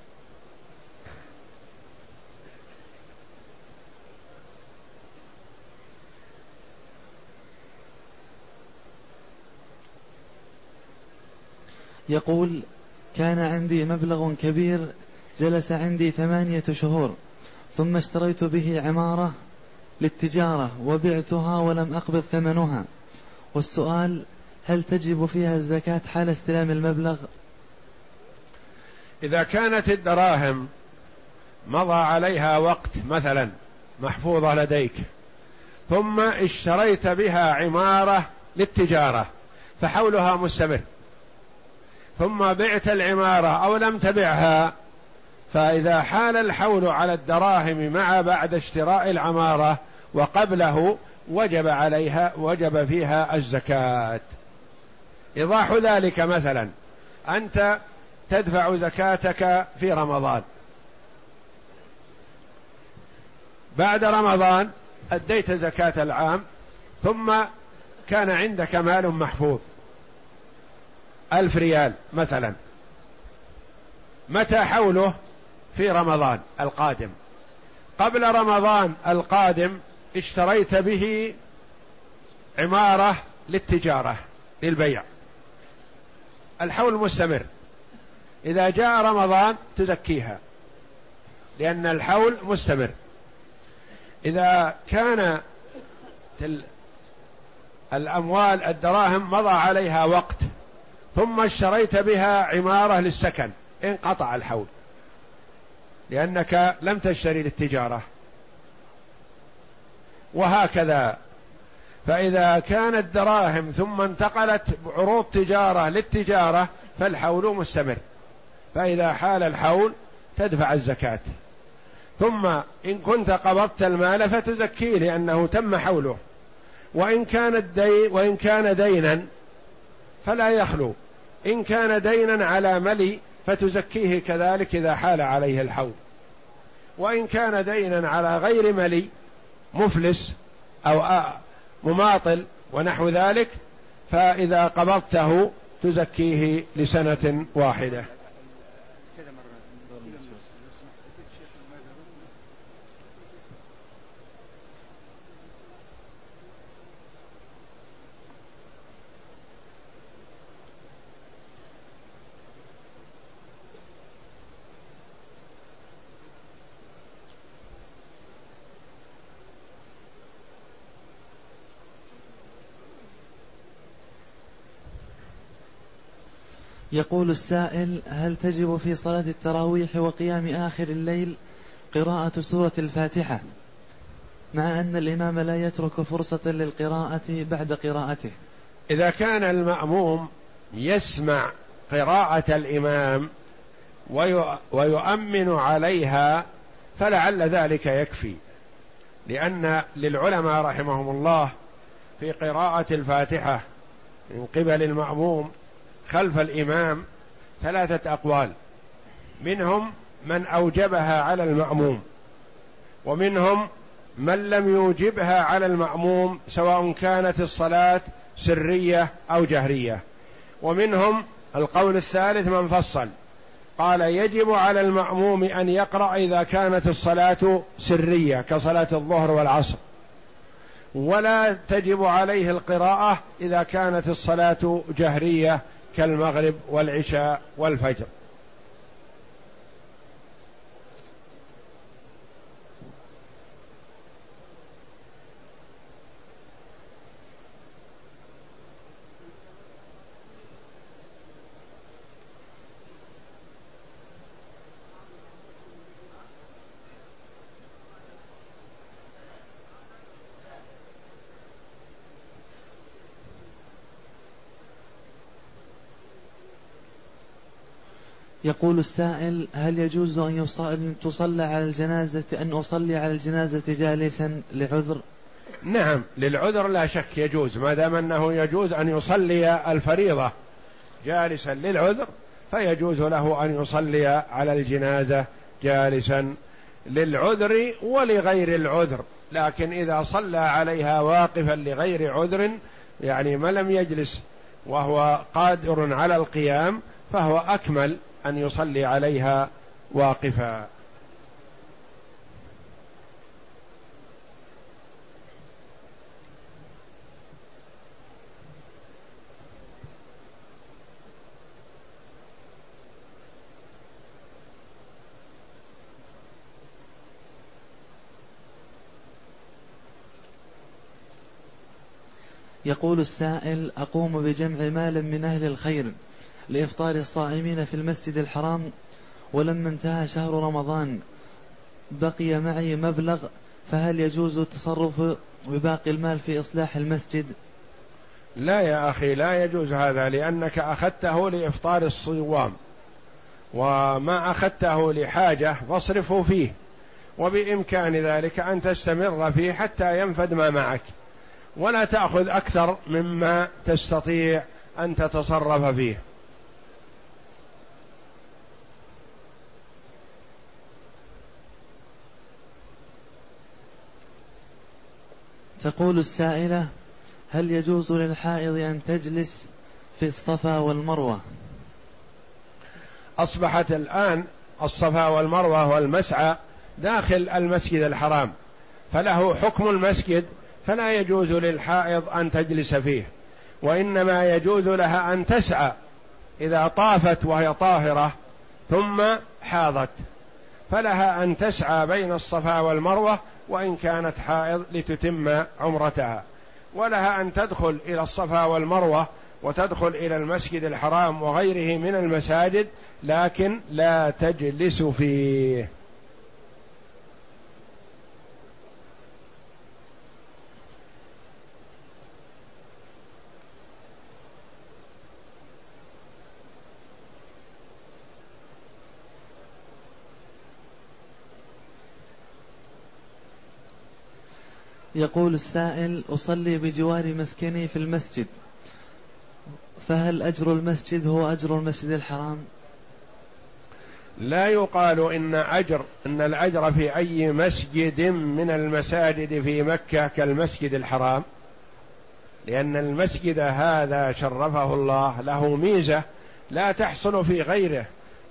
يقول 12.12 12.62
كان 13.18 13.40
عندي 13.40 13.86
مبلغ 13.86 14.34
كبير 14.34 14.88
جلس 15.40 15.72
عندي 15.72 16.12
ثمانية 16.12 16.64
شهور 16.72 17.16
ثم 17.78 17.98
اشتريت 17.98 18.44
به 18.44 18.82
عمارة 18.86 19.34
للتجارة 20.02 20.72
وبعتها 20.86 21.60
ولم 21.60 21.94
أقبض 21.94 22.24
ثمنها. 22.32 22.84
والسؤال 23.54 24.24
هل 24.68 24.84
تجب 24.84 25.26
فيها 25.26 25.56
الزكاة 25.56 26.02
حال 26.14 26.30
استلام 26.30 26.72
المبلغ؟ 26.72 27.18
إذا 29.24 29.44
كانت 29.44 29.90
الدراهم 29.90 30.68
مضى 31.68 31.94
عليها 31.94 32.58
وقت 32.58 32.90
مثلا 33.08 33.50
محفوظة 34.00 34.56
لديك 34.56 34.94
ثم 35.90 36.20
اشتريت 36.20 37.08
بها 37.08 37.54
عمارة 37.54 38.30
للتجارة 38.56 39.28
فحولها 39.82 40.36
مستمر. 40.36 40.80
ثم 42.20 42.54
بعت 42.54 42.88
العمارة 42.88 43.66
أو 43.66 43.78
لم 43.78 43.98
تبعها 43.98 44.74
فإذا 45.54 46.02
حال 46.02 46.38
الحول 46.38 46.88
على 46.88 47.14
الدراهم 47.14 47.94
مع 47.94 48.22
بعد 48.22 48.54
اشتراء 48.54 49.12
العمارة 49.12 49.78
وقبله 50.14 50.98
وجب 51.32 51.68
عليها 51.68 52.34
وجب 52.38 52.88
فيها 52.88 53.36
الزكاة. 53.36 54.20
إيضاح 55.38 55.72
ذلك 55.72 56.20
مثلا 56.20 56.70
أنت 57.30 57.80
تدفع 58.30 58.76
زكاتك 58.76 59.66
في 59.80 59.94
رمضان. 59.94 60.42
بعد 63.78 64.04
رمضان 64.04 64.70
أديت 65.12 65.52
زكاة 65.52 66.04
العام 66.04 66.44
ثم 67.04 67.34
كان 68.08 68.30
عندك 68.30 68.76
مال 68.76 69.08
محفوظ. 69.08 69.60
ألف 71.34 71.58
ريال 71.58 71.94
مثلا. 72.14 72.54
متى 74.30 74.60
حوله؟ 74.60 75.14
في 75.78 75.90
رمضان 75.90 76.40
القادم. 76.60 77.10
قبل 78.00 78.36
رمضان 78.36 78.94
القادم 79.08 79.80
اشتريت 80.16 80.76
به 80.76 81.34
عمارة 82.60 83.16
للتجارة 83.50 84.18
للبيع. 84.64 85.04
الحول 86.62 86.94
مستمر. 86.94 87.42
إذا 88.46 88.70
جاء 88.70 89.06
رمضان 89.06 89.56
تزكيها 89.78 90.40
لأن 91.60 91.86
الحول 91.86 92.38
مستمر. 92.44 92.90
إذا 94.26 94.76
كان 94.88 95.42
الأموال 97.94 98.64
الدراهم 98.64 99.32
مضى 99.32 99.50
عليها 99.50 100.06
وقت 100.06 100.36
ثم 101.16 101.40
اشتريت 101.40 101.96
بها 101.96 102.44
عمارة 102.44 103.00
للسكن. 103.00 103.50
انقطع 103.84 104.36
الحول. 104.36 104.66
لأنك 106.10 106.76
لم 106.82 107.00
تشتري 107.00 107.44
للتجارة. 107.44 108.02
وهكذا. 110.34 111.18
فإذا 112.08 112.60
كانت 112.60 113.14
دراهم 113.16 113.72
ثم 113.72 114.02
انتقلت 114.02 114.64
عروض 114.86 115.26
تجارة 115.26 115.90
للتجارة 115.90 116.68
فالحول 117.00 117.56
مستمر. 117.56 117.98
فإذا 118.76 119.14
حال 119.14 119.44
الحول 119.44 119.94
تدفع 120.38 120.74
الزكاة. 120.74 121.20
ثم 122.20 122.46
إن 122.86 122.98
كنت 123.06 123.30
قبضت 123.30 123.84
المال 123.84 124.30
فتزكيه 124.30 124.98
لأنه 124.98 125.48
تم 125.48 125.76
حوله. 125.76 126.18
وإن 126.94 127.26
كان 127.26 127.56
الدين 127.56 128.12
وإن 128.12 128.38
كان 128.38 128.76
دينا 128.76 129.22
فلا 130.26 130.50
يخلو. 130.50 130.94
إن 131.46 131.64
كان 131.64 132.02
دينا 132.02 132.46
على 132.46 132.80
ملي 132.80 133.20
فتزكيه 133.48 134.20
كذلك 134.20 134.76
إذا 134.76 134.96
حال 134.96 135.22
عليه 135.22 135.62
الحول. 135.62 135.92
وإن 136.98 137.28
كان 137.28 137.66
دينا 137.66 138.10
على 138.10 138.38
غير 138.38 138.74
ملي 138.74 139.06
مفلس 139.74 140.34
أو 140.86 141.24
مماطل 141.84 142.46
ونحو 142.72 143.10
ذلك 143.10 143.48
فإذا 144.12 144.68
قبضته 144.68 145.52
تزكيه 145.84 146.64
لسنة 146.76 147.46
واحدة. 147.56 148.06
يقول 176.94 177.30
السائل 177.30 178.02
هل 178.08 178.36
تجب 178.36 178.78
في 178.78 178.96
صلاة 178.96 179.20
التراويح 179.20 179.96
وقيام 179.96 180.48
آخر 180.48 180.84
الليل 180.84 181.36
قراءة 181.96 182.40
سورة 182.40 182.72
الفاتحة؟ 182.78 183.40
مع 184.54 184.80
أن 184.80 184.96
الإمام 184.96 185.40
لا 185.40 185.66
يترك 185.66 186.02
فرصة 186.02 186.40
للقراءة 186.46 187.22
بعد 187.30 187.74
قراءته. 187.74 188.32
إذا 188.92 189.10
كان 189.10 189.44
المأموم 189.44 190.28
يسمع 190.74 191.52
قراءة 191.92 192.56
الإمام 192.56 193.30
ويؤمن 194.72 195.50
عليها 195.50 196.46
فلعل 197.00 197.42
ذلك 197.42 197.86
يكفي. 197.86 198.36
لأن 199.28 199.82
للعلماء 199.96 200.62
رحمهم 200.62 201.10
الله 201.10 201.52
في 202.20 202.32
قراءة 202.32 202.94
الفاتحة 202.94 203.62
من 204.30 204.46
قبل 204.56 204.84
المأموم 204.84 205.52
خلف 206.10 206.40
الإمام 206.40 207.04
ثلاثة 207.64 208.14
أقوال. 208.14 208.52
منهم 209.44 209.92
من 210.26 210.46
أوجبها 210.46 211.22
على 211.22 211.44
المأموم 211.44 212.02
ومنهم 213.06 213.68
من 214.18 214.50
لم 214.50 214.76
يوجبها 214.76 215.42
على 215.42 215.66
المأموم 215.66 216.40
سواء 216.48 216.92
كانت 216.92 217.40
الصلاة 217.40 218.02
سرية 218.38 219.12
أو 219.32 219.46
جهرية. 219.46 220.00
ومنهم 220.62 221.24
القول 221.56 221.98
الثالث 221.98 222.48
من 222.48 222.68
فصل 222.68 223.08
قال 223.78 224.02
يجب 224.02 224.52
على 224.52 224.82
المأموم 224.82 225.44
أن 225.44 225.70
يقرأ 225.70 226.16
إذا 226.16 226.44
كانت 226.44 226.88
الصلاة 226.88 227.62
سرية 227.80 228.42
كصلاة 228.42 228.88
الظهر 228.92 229.32
والعصر. 229.32 229.76
ولا 230.96 231.58
تجب 231.70 232.04
عليه 232.04 232.52
القراءة 232.52 233.20
إذا 233.42 233.64
كانت 233.64 234.08
الصلاة 234.08 234.84
جهرية 234.98 235.62
كالمغرب 235.98 236.54
والعشاء 236.70 237.42
والفجر. 237.58 238.06
يقول 268.44 268.80
السائل 268.80 269.48
هل 269.54 269.80
يجوز 269.80 270.20
أن 270.20 270.96
تصلى 271.04 271.44
على 271.44 271.64
الجنازة 271.64 272.24
أن 272.42 272.52
أصلي 272.52 272.96
على 272.96 273.12
الجنازة 273.14 273.62
جالسا 273.68 274.42
لعذر؟ 274.54 275.02
نعم 275.64 276.02
للعذر 276.18 276.68
لا 276.68 276.88
شك 276.88 277.18
يجوز 277.18 277.58
ما 277.58 277.74
دام 277.74 277.96
أنه 277.96 278.34
يجوز 278.34 278.74
أن 278.74 278.90
يصلي 278.90 279.72
الفريضة 279.72 280.32
جالسا 281.06 281.54
للعذر 281.54 282.08
فيجوز 282.52 283.02
له 283.02 283.46
أن 283.46 283.62
يصلي 283.62 284.08
على 284.08 284.54
الجنازة 284.54 285.26
جالسا 285.64 286.36
للعذر 286.86 287.74
ولغير 287.82 288.56
العذر. 288.56 289.04
لكن 289.32 289.74
إذا 289.74 290.04
صلى 290.04 290.38
عليها 290.38 291.02
واقفا 291.02 291.56
لغير 291.56 292.14
عذر 292.14 292.50
يعني 293.02 293.38
ما 293.38 293.52
لم 293.52 293.72
يجلس 293.72 294.22
وهو 294.66 295.22
قادر 295.34 295.94
على 295.94 296.16
القيام 296.16 296.82
فهو 297.14 297.38
أكمل. 297.38 297.98
أن 298.26 298.38
يصلي 298.38 298.86
عليها 298.86 299.50
واقفا. 299.92 300.68
يقول 322.66 323.00
السائل 323.00 323.72
أقوم 323.78 324.24
بجمع 324.24 324.70
مال 324.70 325.06
من 325.06 325.26
أهل 325.26 325.46
الخير. 325.46 325.92
لإفطار 326.52 326.96
الصائمين 326.96 327.66
في 327.66 327.74
المسجد 327.74 328.18
الحرام 328.18 328.72
ولما 329.34 329.70
انتهى 329.70 330.08
شهر 330.08 330.34
رمضان 330.34 331.00
بقي 331.92 332.40
معي 332.40 332.76
مبلغ 332.76 333.18
فهل 333.72 334.00
يجوز 334.00 334.38
التصرف 334.38 335.02
بباقي 335.48 335.92
المال 335.92 336.20
في 336.20 336.40
إصلاح 336.40 336.76
المسجد؟ 336.76 337.26
لا 338.36 338.62
يا 338.62 338.90
أخي 338.90 339.16
لا 339.16 339.44
يجوز 339.44 339.74
هذا 339.74 340.10
لأنك 340.10 340.60
أخذته 340.60 341.30
لإفطار 341.30 341.86
الصوام 341.86 342.54
وما 343.54 344.32
أخذته 344.32 344.94
لحاجة 344.94 345.58
فاصرفه 345.70 346.24
فيه 346.24 346.54
وبإمكان 347.18 347.96
ذلك 347.96 348.40
أن 348.40 348.62
تستمر 348.62 349.32
فيه 349.32 349.54
حتى 349.54 350.02
ينفد 350.02 350.34
ما 350.34 350.50
معك. 350.50 350.82
ولا 351.58 351.86
تأخذ 351.86 352.30
أكثر 352.30 352.78
مما 352.88 353.48
تستطيع 353.66 354.44
أن 354.80 354.96
تتصرف 354.96 355.76
فيه. 355.76 355.98
تقول 365.64 366.00
السائلة 366.00 366.68
هل 367.32 367.52
يجوز 367.52 367.92
للحائض 367.92 368.58
أن 368.58 368.80
تجلس 368.88 369.46
في 370.00 370.08
الصفا 370.08 370.58
والمروة؟ 370.58 371.20
أصبحت 373.20 373.72
الآن 373.72 374.24
الصفا 374.62 375.08
والمروة 375.08 375.68
والمسعى 375.68 376.36
داخل 376.78 377.30
المسجد 377.30 377.82
الحرام 377.82 378.32
فله 378.94 379.36
حكم 379.36 379.70
المسجد 379.70 380.26
فلا 380.68 380.94
يجوز 380.94 381.32
للحائض 381.32 382.10
أن 382.10 382.32
تجلس 382.32 382.76
فيه 382.76 383.08
وإنما 383.62 384.36
يجوز 384.36 384.68
لها 384.68 385.14
أن 385.14 385.26
تسعى 385.26 385.72
إذا 386.42 386.68
طافت 386.68 387.26
وهي 387.26 387.54
طاهرة 387.54 388.14
ثم 388.70 389.04
حاضت 389.42 389.90
فلها 390.72 391.24
أن 391.24 391.38
تسعى 391.38 391.88
بين 391.88 392.12
الصفا 392.12 392.60
والمروة 392.60 393.20
وإن 393.52 393.76
كانت 393.76 394.18
حائض 394.18 394.66
لتتم 394.72 395.44
عمرتها. 395.60 396.24
ولها 396.76 397.22
أن 397.22 397.34
تدخل 397.34 397.78
إلى 397.86 398.02
الصفا 398.02 398.46
والمروة 398.46 399.08
وتدخل 399.44 399.88
إلى 399.88 400.18
المسجد 400.18 400.64
الحرام 400.64 401.22
وغيره 401.22 401.78
من 401.78 401.96
المساجد 401.96 402.68
لكن 403.04 403.60
لا 403.72 404.10
تجلس 404.10 404.84
فيه. 404.84 405.70
يقول 424.96 425.34
السائل 425.34 426.04
أصلي 426.10 426.58
بجوار 426.58 427.06
مسكني 427.06 427.68
في 427.68 427.76
المسجد. 427.76 428.26
فهل 429.88 430.22
أجر 430.22 430.54
المسجد 430.54 431.08
هو 431.08 431.32
أجر 431.32 431.58
المسجد 431.58 431.90
الحرام؟ 431.90 432.38
لا 434.18 434.48
يقال 434.48 435.14
إن 435.14 435.36
أجر 435.36 435.82
إن 436.06 436.22
الأجر 436.22 436.72
في 436.72 436.96
أي 436.96 437.32
مسجد 437.32 438.02
من 438.12 438.50
المساجد 438.50 439.42
في 439.42 439.64
مكة 439.64 440.08
كالمسجد 440.08 440.74
الحرام. 440.74 441.24
لأن 442.48 442.76
المسجد 442.76 443.40
هذا 443.40 444.12
شرفه 444.12 444.74
الله 444.74 445.22
له 445.22 445.56
ميزة 445.56 446.04
لا 446.52 446.72
تحصل 446.72 447.26
في 447.26 447.42
غيره. 447.42 447.86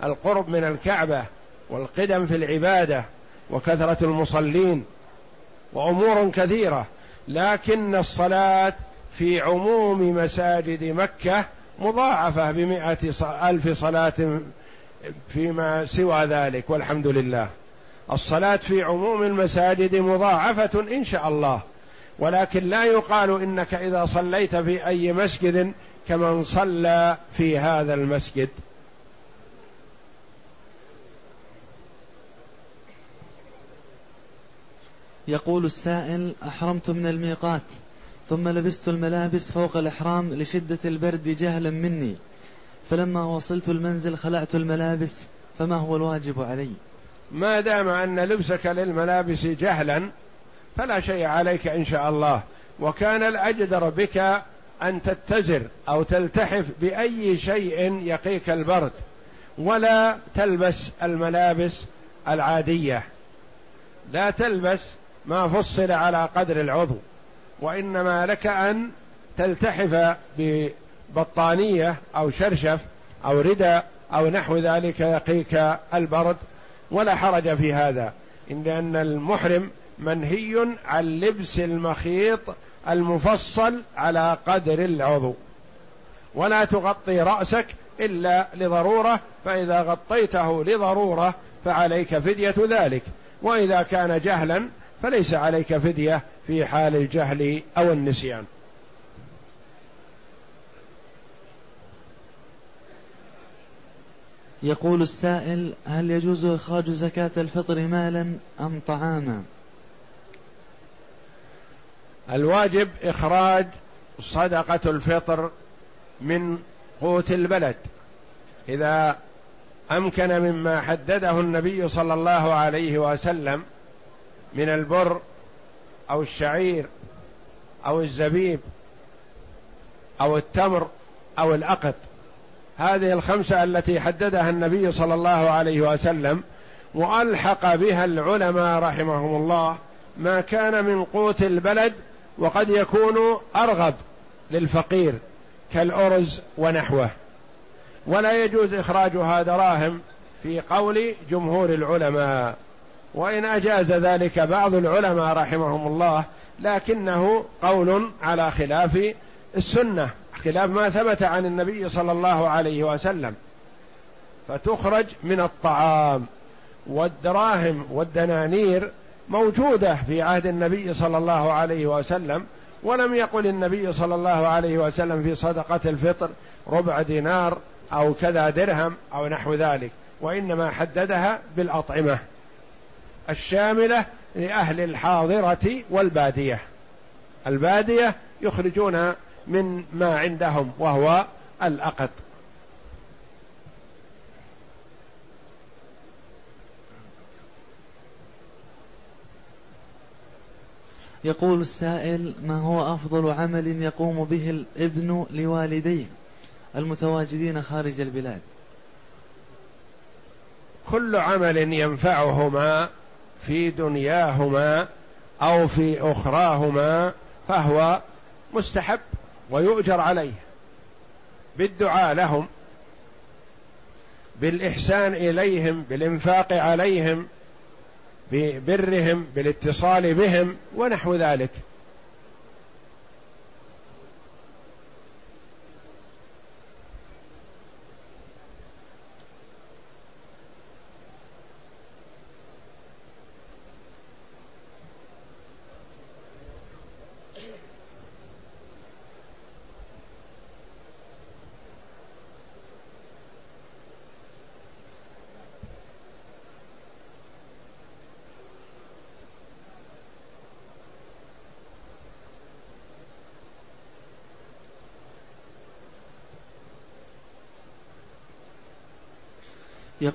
القرب 0.04 0.48
من 0.48 0.64
الكعبة 0.64 1.24
والقدم 1.70 2.26
في 2.26 2.36
العبادة 2.36 3.04
وكثرة 3.50 4.04
المصلين. 4.04 4.84
وأمور 5.72 6.30
كثيرة 6.30 6.86
لكن 7.28 7.94
الصلاة 7.94 8.74
في 9.12 9.40
عموم 9.40 10.16
مساجد 10.16 10.84
مكة 10.84 11.44
مضاعفة 11.78 12.52
بمائة 12.52 12.98
ألف 13.22 13.68
صلاة 13.68 14.40
فيما 15.28 15.86
سوى 15.86 16.24
ذلك 16.24 16.70
والحمد 16.70 17.06
لله. 17.06 17.48
الصلاة 18.12 18.56
في 18.56 18.82
عموم 18.82 19.22
المساجد 19.22 19.96
مضاعفة 19.96 20.80
إن 20.80 21.04
شاء 21.04 21.28
الله 21.28 21.60
ولكن 22.18 22.64
لا 22.64 22.84
يقال 22.84 23.42
إنك 23.42 23.74
إذا 23.74 24.06
صليت 24.06 24.56
في 24.56 24.86
أي 24.86 25.12
مسجد 25.12 25.72
كمن 26.08 26.44
صلى 26.44 27.16
في 27.32 27.58
هذا 27.58 27.94
المسجد. 27.94 28.48
يقول 35.30 35.64
السائل 35.64 36.32
أحرمت 36.42 36.90
من 36.90 37.06
الميقات 37.06 37.62
ثم 38.28 38.48
لبست 38.48 38.88
الملابس 38.88 39.52
فوق 39.52 39.76
الإحرام 39.76 40.34
لشدة 40.34 40.78
البرد 40.84 41.28
جهلا 41.28 41.70
مني 41.70 42.16
فلما 42.90 43.24
وصلت 43.24 43.68
المنزل 43.68 44.16
خلعت 44.16 44.54
الملابس 44.54 45.16
فما 45.58 45.76
هو 45.76 45.96
الواجب 45.96 46.42
علي؟ 46.42 46.70
ما 47.32 47.60
دام 47.60 47.88
أن 47.88 48.20
لبسك 48.20 48.66
للملابس 48.66 49.46
جهلا 49.46 50.10
فلا 50.76 51.00
شيء 51.00 51.24
عليك 51.24 51.68
إن 51.68 51.84
شاء 51.84 52.08
الله 52.08 52.42
وكان 52.80 53.22
الأجدر 53.22 53.88
بك 53.88 54.42
أن 54.82 55.02
تتزر 55.02 55.62
أو 55.88 56.02
تلتحف 56.02 56.66
بأي 56.80 57.36
شيء 57.36 58.00
يقيك 58.02 58.50
البرد 58.50 58.92
ولا 59.58 60.16
تلبس 60.34 60.90
الملابس 61.02 61.84
العادية. 62.28 63.04
لا 64.12 64.30
تلبس 64.30 64.90
ما 65.26 65.48
فصل 65.48 65.92
على 65.92 66.28
قدر 66.36 66.60
العضو 66.60 66.96
وإنما 67.60 68.26
لك 68.26 68.46
أن 68.46 68.90
تلتحف 69.38 70.16
ببطانية 70.38 71.94
أو 72.16 72.30
شرشف 72.30 72.80
أو 73.24 73.40
رداء 73.40 73.84
أو 74.12 74.28
نحو 74.28 74.56
ذلك 74.56 75.00
يقيك 75.00 75.76
البرد 75.94 76.36
ولا 76.90 77.14
حرج 77.14 77.54
في 77.54 77.72
هذا 77.72 78.12
إن 78.50 78.66
أن 78.66 78.96
المحرم 78.96 79.70
منهي 79.98 80.68
عن 80.86 81.04
لبس 81.04 81.58
المخيط 81.58 82.40
المفصل 82.88 83.82
على 83.96 84.38
قدر 84.46 84.84
العضو. 84.84 85.34
ولا 86.34 86.64
تغطي 86.64 87.20
رأسك 87.20 87.66
إلا 88.00 88.46
لضرورة 88.54 89.20
فإذا 89.44 89.82
غطيته 89.82 90.64
لضرورة 90.64 91.34
فعليك 91.64 92.18
فدية 92.18 92.54
ذلك. 92.68 93.02
وإذا 93.42 93.82
كان 93.82 94.20
جهلا 94.20 94.68
فليس 95.02 95.34
عليك 95.34 95.76
فدية 95.78 96.22
في 96.46 96.66
حال 96.66 96.96
الجهل 96.96 97.62
أو 97.78 97.92
النسيان. 97.92 98.44
يقول 104.62 105.02
السائل 105.02 105.72
هل 105.86 106.10
يجوز 106.10 106.44
إخراج 106.44 106.90
زكاة 106.90 107.30
الفطر 107.36 107.78
مالا 107.78 108.32
أم 108.60 108.80
طعاما؟ 108.86 109.42
الواجب 112.30 112.88
إخراج 113.02 113.66
صدقة 114.20 114.90
الفطر 114.90 115.50
من 116.20 116.58
قوت 117.00 117.32
البلد. 117.32 117.76
إذا 118.68 119.18
أمكن 119.90 120.38
مما 120.38 120.80
حدده 120.80 121.40
النبي 121.40 121.88
صلى 121.88 122.14
الله 122.14 122.52
عليه 122.54 123.12
وسلم 123.12 123.62
من 124.54 124.68
البر 124.68 125.20
أو 126.10 126.22
الشعير 126.22 126.86
أو 127.86 128.00
الزبيب 128.00 128.60
أو 130.20 130.36
التمر 130.36 130.88
أو 131.38 131.54
الأقط. 131.54 131.94
هذه 132.78 133.12
الخمسة 133.12 133.64
التي 133.64 134.00
حددها 134.00 134.50
النبي 134.50 134.92
صلى 134.92 135.14
الله 135.14 135.50
عليه 135.50 135.80
وسلم 135.80 136.42
وألحق 136.94 137.74
بها 137.74 138.04
العلماء 138.04 138.82
رحمهم 138.82 139.42
الله 139.42 139.76
ما 140.18 140.40
كان 140.40 140.84
من 140.84 141.04
قوت 141.04 141.42
البلد 141.42 141.92
وقد 142.38 142.70
يكون 142.70 143.40
أرغب 143.56 143.94
للفقير 144.50 145.14
كالأرز 145.74 146.40
ونحوه. 146.58 147.10
ولا 148.06 148.44
يجوز 148.44 148.74
إخراجها 148.74 149.42
دراهم 149.42 150.00
في 150.42 150.60
قول 150.60 151.14
جمهور 151.30 151.68
العلماء. 151.68 152.56
وإن 153.14 153.44
أجاز 153.44 153.92
ذلك 153.92 154.38
بعض 154.38 154.74
العلماء 154.74 155.36
رحمهم 155.36 155.86
الله 155.86 156.24
لكنه 156.60 157.44
قول 157.62 158.10
على 158.22 158.50
خلاف 158.50 159.14
السنة 159.56 160.10
خلاف 160.44 160.70
ما 160.70 160.88
ثبت 160.88 161.22
عن 161.22 161.46
النبي 161.46 161.88
صلى 161.88 162.12
الله 162.12 162.48
عليه 162.48 162.84
وسلم. 162.84 163.34
فتخرج 164.48 165.06
من 165.24 165.40
الطعام 165.40 166.26
والدراهم 166.86 167.86
والدنانير 167.90 168.90
موجودة 169.28 169.94
في 169.94 170.22
عهد 170.22 170.46
النبي 170.46 170.94
صلى 170.94 171.18
الله 171.18 171.52
عليه 171.52 171.86
وسلم 171.86 172.46
ولم 172.82 173.14
يقل 173.14 173.46
النبي 173.46 173.92
صلى 173.92 174.14
الله 174.14 174.46
عليه 174.46 174.78
وسلم 174.78 175.22
في 175.22 175.34
صدقة 175.34 175.80
الفطر 175.84 176.30
ربع 176.68 177.02
دينار 177.02 177.58
أو 177.92 178.14
كذا 178.14 178.50
درهم 178.50 178.94
أو 179.14 179.28
نحو 179.28 179.54
ذلك 179.54 179.90
وإنما 180.20 180.70
حددها 180.70 181.38
بالأطعمة. 181.56 182.18
الشاملة 183.30 184.06
لأهل 184.34 184.80
الحاضرة 184.80 185.82
والبادية. 185.90 186.60
البادية 187.46 188.14
يخرجون 188.42 189.12
من 189.46 189.84
ما 189.92 190.18
عندهم 190.18 190.72
وهو 190.78 191.26
الأقط. 191.62 192.10
يقول 201.24 201.60
السائل 201.60 202.34
ما 202.42 202.60
هو 202.60 202.94
أفضل 202.94 203.30
عمل 203.30 203.82
يقوم 203.82 204.24
به 204.24 204.50
الابن 204.50 205.26
لوالديه 205.30 206.06
المتواجدين 206.76 207.62
خارج 207.62 208.00
البلاد؟ 208.00 208.40
كل 210.90 211.16
عمل 211.16 211.56
ينفعهما 211.56 212.88
في 213.46 213.70
دنياهما 213.70 214.88
أو 215.42 215.68
في 215.68 216.00
أخراهما 216.00 217.12
فهو 217.48 218.02
مستحب 218.54 219.00
ويؤجر 219.50 220.00
عليه. 220.00 220.32
بالدعاء 221.56 222.14
لهم 222.14 222.46
بالإحسان 224.40 225.14
إليهم 225.14 225.84
بالإنفاق 225.90 226.52
عليهم 226.52 227.26
ببرهم 228.32 229.26
بالاتصال 229.34 230.14
بهم 230.14 230.56
ونحو 230.76 231.14
ذلك. 231.14 231.50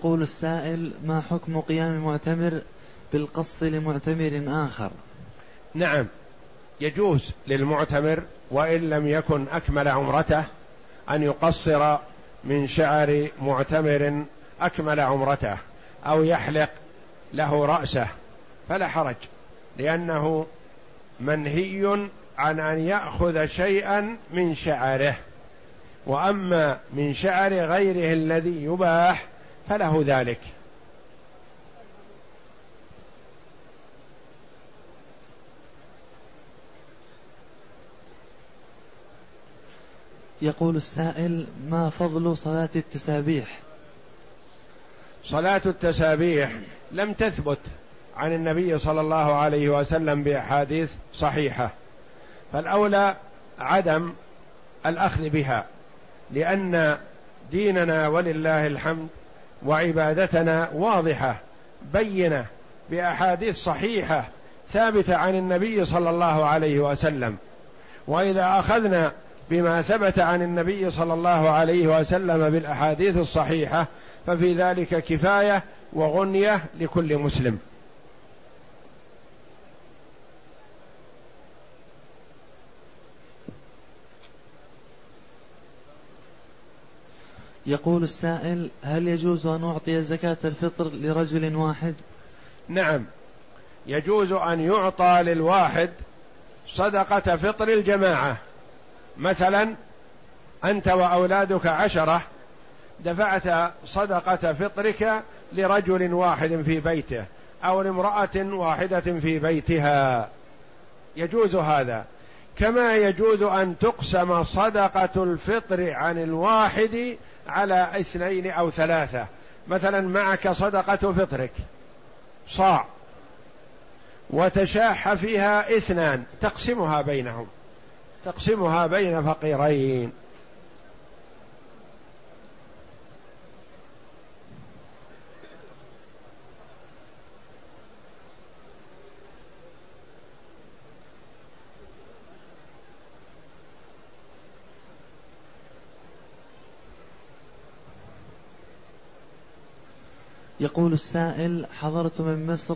يقول 0.06 0.22
السائل 0.22 0.92
ما 1.06 1.22
حكم 1.30 1.62
قيام 1.62 2.06
معتمر 2.06 2.62
بالقص 3.14 3.64
لمعتمر 3.64 4.44
آخر؟ 4.48 4.92
نعم 5.74 6.08
يجوز 6.82 7.32
للمعتمر 7.48 8.24
وإن 8.52 8.90
لم 8.90 9.08
يكن 9.08 9.46
أكمل 9.52 9.88
عمرته 9.88 10.44
أن 11.10 11.24
يقصر 11.24 11.98
من 12.44 12.68
شعر 12.68 13.28
معتمر 13.42 14.26
أكمل 14.62 15.00
عمرته 15.00 15.58
أو 16.06 16.24
يحلق 16.24 16.70
له 17.34 17.66
رأسه 17.66 18.08
فلا 18.70 18.88
حرج 18.88 19.16
لأنه 19.78 20.46
منهي 21.20 22.08
عن 22.38 22.60
أن 22.60 22.80
يأخذ 22.80 23.46
شيئا 23.46 24.18
من 24.34 24.56
شعره 24.56 25.16
وأما 26.06 26.80
من 26.94 27.14
شعر 27.14 27.54
غيره 27.54 28.14
الذي 28.14 28.64
يباح 28.64 29.35
فله 29.70 30.04
ذلك. 30.08 30.40
يقول 40.42 40.76
السائل 40.76 41.48
ما 41.70 41.90
فضل 41.90 42.38
صلاة 42.38 42.70
التسابيح؟ 42.76 43.60
صلاة 45.24 45.62
التسابيح 45.66 46.52
لم 46.92 47.14
تثبت 47.14 47.60
عن 48.18 48.34
النبي 48.34 48.78
صلى 48.78 49.02
الله 49.02 49.34
عليه 49.34 49.70
وسلم 49.70 50.24
بأحاديث 50.24 50.94
صحيحة 51.14 51.70
فالأولى 52.54 53.16
عدم 53.60 54.14
الأخذ 54.86 55.30
بها 55.30 55.66
لأن 56.32 56.98
ديننا 57.52 58.08
ولله 58.08 58.68
الحمد 58.68 59.08
وعبادتنا 59.66 60.70
واضحة 60.74 61.40
بينة 61.94 62.46
بأحاديث 62.90 63.64
صحيحة 63.64 64.26
ثابتة 64.72 65.16
عن 65.16 65.36
النبي 65.36 65.86
صلى 65.86 66.10
الله 66.10 66.46
عليه 66.46 66.80
وسلم. 66.80 67.38
وإذا 68.08 68.60
أخذنا 68.60 69.12
بما 69.50 69.82
ثبت 69.82 70.20
عن 70.20 70.42
النبي 70.42 70.90
صلى 70.90 71.14
الله 71.14 71.50
عليه 71.50 72.00
وسلم 72.00 72.50
بالأحاديث 72.50 73.18
الصحيحة 73.18 73.88
ففي 74.28 74.54
ذلك 74.54 75.04
كفاية 75.04 75.64
وغنية 75.94 76.60
لكل 76.80 77.18
مسلم. 77.18 77.60
يقول 87.68 88.04
السائل 88.04 88.70
هل 88.84 89.08
يجوز 89.08 89.48
أن 89.48 89.64
أعطي 89.64 90.04
زكاة 90.04 90.38
الفطر 90.46 90.88
لرجل 90.94 91.56
واحد؟ 91.56 91.94
نعم. 92.68 93.06
يجوز 93.88 94.32
أن 94.32 94.60
يعطى 94.60 95.20
للواحد 95.24 95.90
صدقة 96.68 97.36
فطر 97.36 97.70
الجماعة. 97.70 98.38
مثلا 99.18 99.76
أنت 100.66 100.88
وأولادك 100.88 101.68
عشرة 101.68 102.22
دفعت 103.00 103.72
صدقة 103.86 104.54
فطرك 104.54 105.24
لرجل 105.54 106.14
واحد 106.14 106.62
في 106.66 106.80
بيته 106.80 107.26
أو 107.64 107.82
لامرأة 107.82 108.30
واحدة 108.36 109.00
في 109.00 109.40
بيتها. 109.40 110.30
يجوز 111.16 111.56
هذا. 111.56 112.06
كما 112.58 112.96
يجوز 112.96 113.44
أن 113.44 113.76
تقسم 113.80 114.44
صدقة 114.44 115.24
الفطر 115.24 115.94
عن 115.94 116.24
الواحد 116.24 117.18
على 117.48 118.00
اثنين 118.00 118.52
أو 118.52 118.72
ثلاثة. 118.72 119.26
مثلا 119.68 120.02
معك 120.02 120.50
صدقة 120.50 121.14
فطرك. 121.14 121.54
صاع. 122.50 122.86
وتشاح 124.30 125.14
فيها 125.14 125.78
اثنان. 125.78 126.24
تقسمها 126.42 127.02
بينهم. 127.02 127.48
تقسمها 128.26 128.88
بين 128.88 129.24
فقيرين. 129.24 130.12
يقول 150.66 150.94
السائل 150.94 151.66
حضرت 151.80 152.22
من 152.22 152.48
مصر 152.48 152.76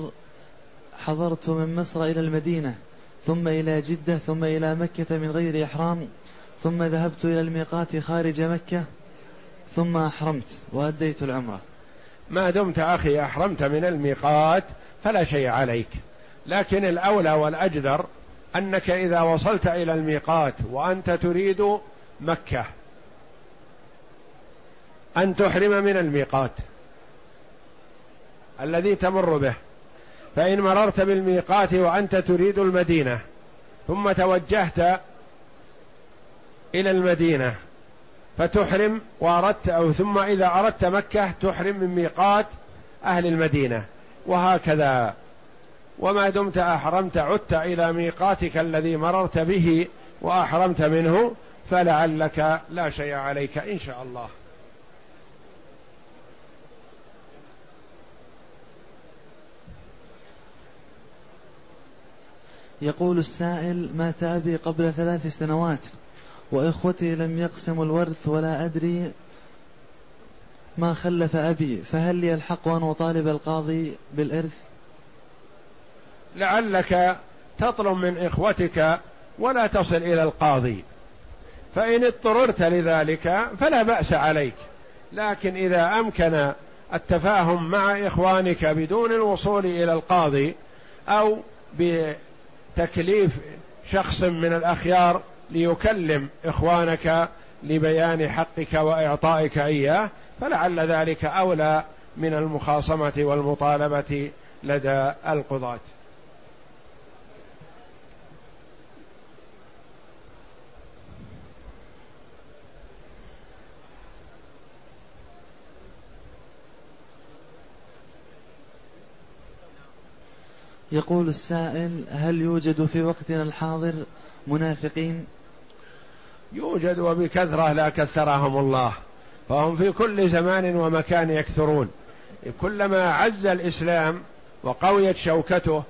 حضرت 1.05 1.49
من 1.49 1.75
مصر 1.75 2.03
إلى 2.03 2.19
المدينة 2.19 2.75
ثم 3.25 3.47
إلى 3.47 3.81
جدة 3.81 4.17
ثم 4.17 4.43
إلى 4.43 4.75
مكة 4.75 5.17
من 5.17 5.31
غير 5.31 5.63
إحرام 5.63 6.07
ثم 6.63 6.83
ذهبت 6.83 7.25
إلى 7.25 7.41
الميقات 7.41 7.97
خارج 7.97 8.41
مكة 8.41 8.83
ثم 9.75 9.97
أحرمت 9.97 10.47
وأديت 10.73 11.23
العمرة. 11.23 11.59
ما 12.29 12.49
دمت 12.49 12.79
أخي 12.79 13.21
أحرمت 13.21 13.63
من 13.63 13.85
الميقات 13.85 14.63
فلا 15.03 15.23
شيء 15.23 15.47
عليك. 15.47 15.89
لكن 16.45 16.85
الأولى 16.85 17.31
والأجدر 17.31 18.05
أنك 18.55 18.89
إذا 18.89 19.21
وصلت 19.21 19.67
إلى 19.67 19.93
الميقات 19.93 20.53
وأنت 20.71 21.09
تريد 21.09 21.77
مكة 22.21 22.65
أن 25.17 25.35
تحرم 25.35 25.83
من 25.83 25.97
الميقات. 25.97 26.51
الذي 28.61 28.95
تمر 28.95 29.37
به. 29.37 29.53
فإن 30.35 30.61
مررت 30.61 31.01
بالميقات 31.01 31.73
وأنت 31.73 32.15
تريد 32.15 32.59
المدينة 32.59 33.19
ثم 33.87 34.11
توجهت 34.11 35.01
إلى 36.75 36.91
المدينة 36.91 37.55
فتحرم 38.37 39.01
وأردت 39.19 39.69
أو 39.69 39.91
ثم 39.91 40.17
إذا 40.17 40.47
أردت 40.47 40.85
مكة 40.85 41.31
تحرم 41.41 41.75
من 41.75 41.87
ميقات 41.87 42.45
أهل 43.05 43.25
المدينة. 43.25 43.83
وهكذا. 44.25 45.13
وما 45.99 46.29
دمت 46.29 46.57
أحرمت 46.57 47.17
عدت 47.17 47.53
إلى 47.53 47.93
ميقاتك 47.93 48.57
الذي 48.57 48.97
مررت 48.97 49.37
به 49.37 49.87
وأحرمت 50.21 50.81
منه 50.81 51.35
فلعلك 51.71 52.61
لا 52.69 52.89
شيء 52.89 53.13
عليك 53.13 53.57
إن 53.57 53.79
شاء 53.79 54.03
الله. 54.03 54.27
يقول 62.81 63.19
السائل 63.19 63.89
مات 63.95 64.23
أبي 64.23 64.55
قبل 64.55 64.93
ثلاث 64.97 65.37
سنوات 65.39 65.79
وإخوتي 66.51 67.15
لم 67.15 67.39
يقسموا 67.39 67.85
الورث 67.85 68.27
ولا 68.27 68.65
أدري 68.65 69.11
ما 70.77 70.93
خلف 70.93 71.35
أبي 71.35 71.77
فهل 71.77 72.15
لي 72.15 72.33
الحق 72.33 72.67
أن 72.67 72.83
أطالب 72.83 73.27
القاضي 73.27 73.93
بالإرث؟ 74.13 74.57
لعلك 76.35 77.17
تطلب 77.59 77.97
من 77.97 78.17
إخوتك 78.17 78.99
ولا 79.39 79.67
تصل 79.67 79.95
إلى 79.95 80.23
القاضي 80.23 80.83
فإن 81.75 82.03
اضطررت 82.03 82.61
لذلك 82.61 83.49
فلا 83.59 83.83
بأس 83.83 84.13
عليك 84.13 84.53
لكن 85.13 85.55
إذا 85.55 85.99
أمكن 85.99 86.51
التفاهم 86.93 87.69
مع 87.69 88.07
إخوانك 88.07 88.65
بدون 88.65 89.11
الوصول 89.11 89.65
إلى 89.65 89.93
القاضي 89.93 90.55
أو 91.09 91.37
تكليف 92.79 93.39
شخص 93.91 94.23
من 94.23 94.53
الأخيار 94.53 95.21
ليكلم 95.51 96.29
إخوانك 96.45 97.29
لبيان 97.63 98.29
حقك 98.29 98.73
وإعطائك 98.73 99.57
إياه 99.57 100.09
فلعل 100.41 100.79
ذلك 100.79 101.25
أولى 101.25 101.83
من 102.17 102.33
المخاصمة 102.33 103.13
والمطالبة 103.17 104.31
لدى 104.63 105.11
القضاة. 105.27 105.79
يقول 120.91 121.29
السائل 121.29 122.03
هل 122.11 122.41
يوجد 122.41 122.85
في 122.85 123.01
وقتنا 123.01 123.43
الحاضر 123.43 123.93
منافقين؟ 124.47 125.25
يوجد 126.53 126.99
وبكثرة 126.99 127.71
لا 127.71 127.89
كثرهم 127.89 128.57
الله 128.57 128.93
فهم 129.49 129.75
في 129.75 129.91
كل 129.91 130.29
زمان 130.29 130.75
ومكان 130.75 131.29
يكثرون. 131.29 131.89
كلما 132.61 133.13
عز 133.13 133.45
الإسلام 133.45 134.21
وقويت 134.63 135.17
شوكته 135.17 135.83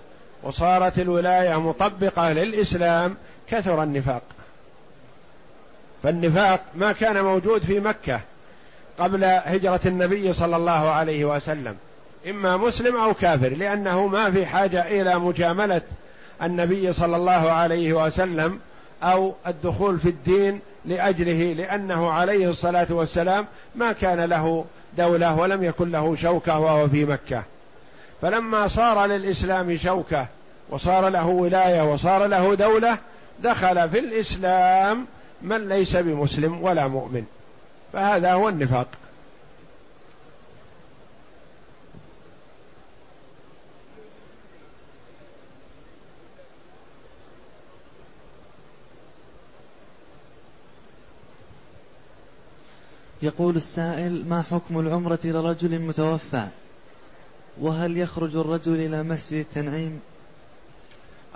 وصارت 0.43 0.99
الولاية 0.99 1.59
مطبقة 1.59 2.33
للإسلام 2.33 3.17
كثر 3.47 3.83
النفاق. 3.83 4.21
فالنفاق 6.03 6.65
ما 6.75 6.91
كان 6.91 7.23
موجود 7.23 7.63
في 7.63 7.79
مكة 7.79 8.21
قبل 8.99 9.23
هجرة 9.23 9.81
النبي 9.85 10.33
صلى 10.33 10.55
الله 10.55 10.89
عليه 10.89 11.25
وسلم. 11.25 11.75
إما 12.27 12.57
مسلم 12.57 12.95
أو 12.95 13.13
كافر 13.13 13.49
لأنه 13.49 14.07
ما 14.07 14.31
في 14.31 14.45
حاجة 14.45 14.87
إلى 15.01 15.19
مجاملة 15.19 15.81
النبي 16.43 16.93
صلى 16.93 17.15
الله 17.15 17.51
عليه 17.51 17.93
وسلم 17.93 18.59
أو 19.03 19.33
الدخول 19.47 19.99
في 19.99 20.09
الدين 20.09 20.59
لأجله 20.85 21.53
لأنه 21.53 22.11
عليه 22.11 22.49
الصلاة 22.49 22.87
والسلام 22.89 23.45
ما 23.75 23.91
كان 23.91 24.21
له 24.21 24.65
دولة 24.97 25.35
ولم 25.35 25.63
يكن 25.63 25.91
له 25.91 26.15
شوكة 26.15 26.59
وهو 26.59 26.89
في 26.89 27.05
مكة. 27.05 27.43
فلما 28.21 28.67
صار 28.67 29.05
للإسلام 29.05 29.77
شوكة 29.77 30.27
وصار 30.69 31.09
له 31.09 31.27
ولاية 31.27 31.93
وصار 31.93 32.25
له 32.25 32.55
دولة 32.55 32.97
دخل 33.43 33.89
في 33.89 33.99
الإسلام 33.99 35.05
من 35.41 35.69
ليس 35.69 35.95
بمسلم 35.95 36.63
ولا 36.63 36.87
مؤمن. 36.87 37.23
فهذا 37.93 38.33
هو 38.33 38.49
النفاق. 38.49 38.87
يقول 53.21 53.55
السائل 53.55 54.25
ما 54.29 54.43
حكم 54.51 54.79
العمرة 54.79 55.19
لرجل 55.23 55.79
متوفى؟ 55.79 56.47
وهل 57.61 57.97
يخرج 57.97 58.35
الرجل 58.35 58.75
إلى 58.75 59.03
مسجد 59.03 59.39
التنعيم؟ 59.39 60.01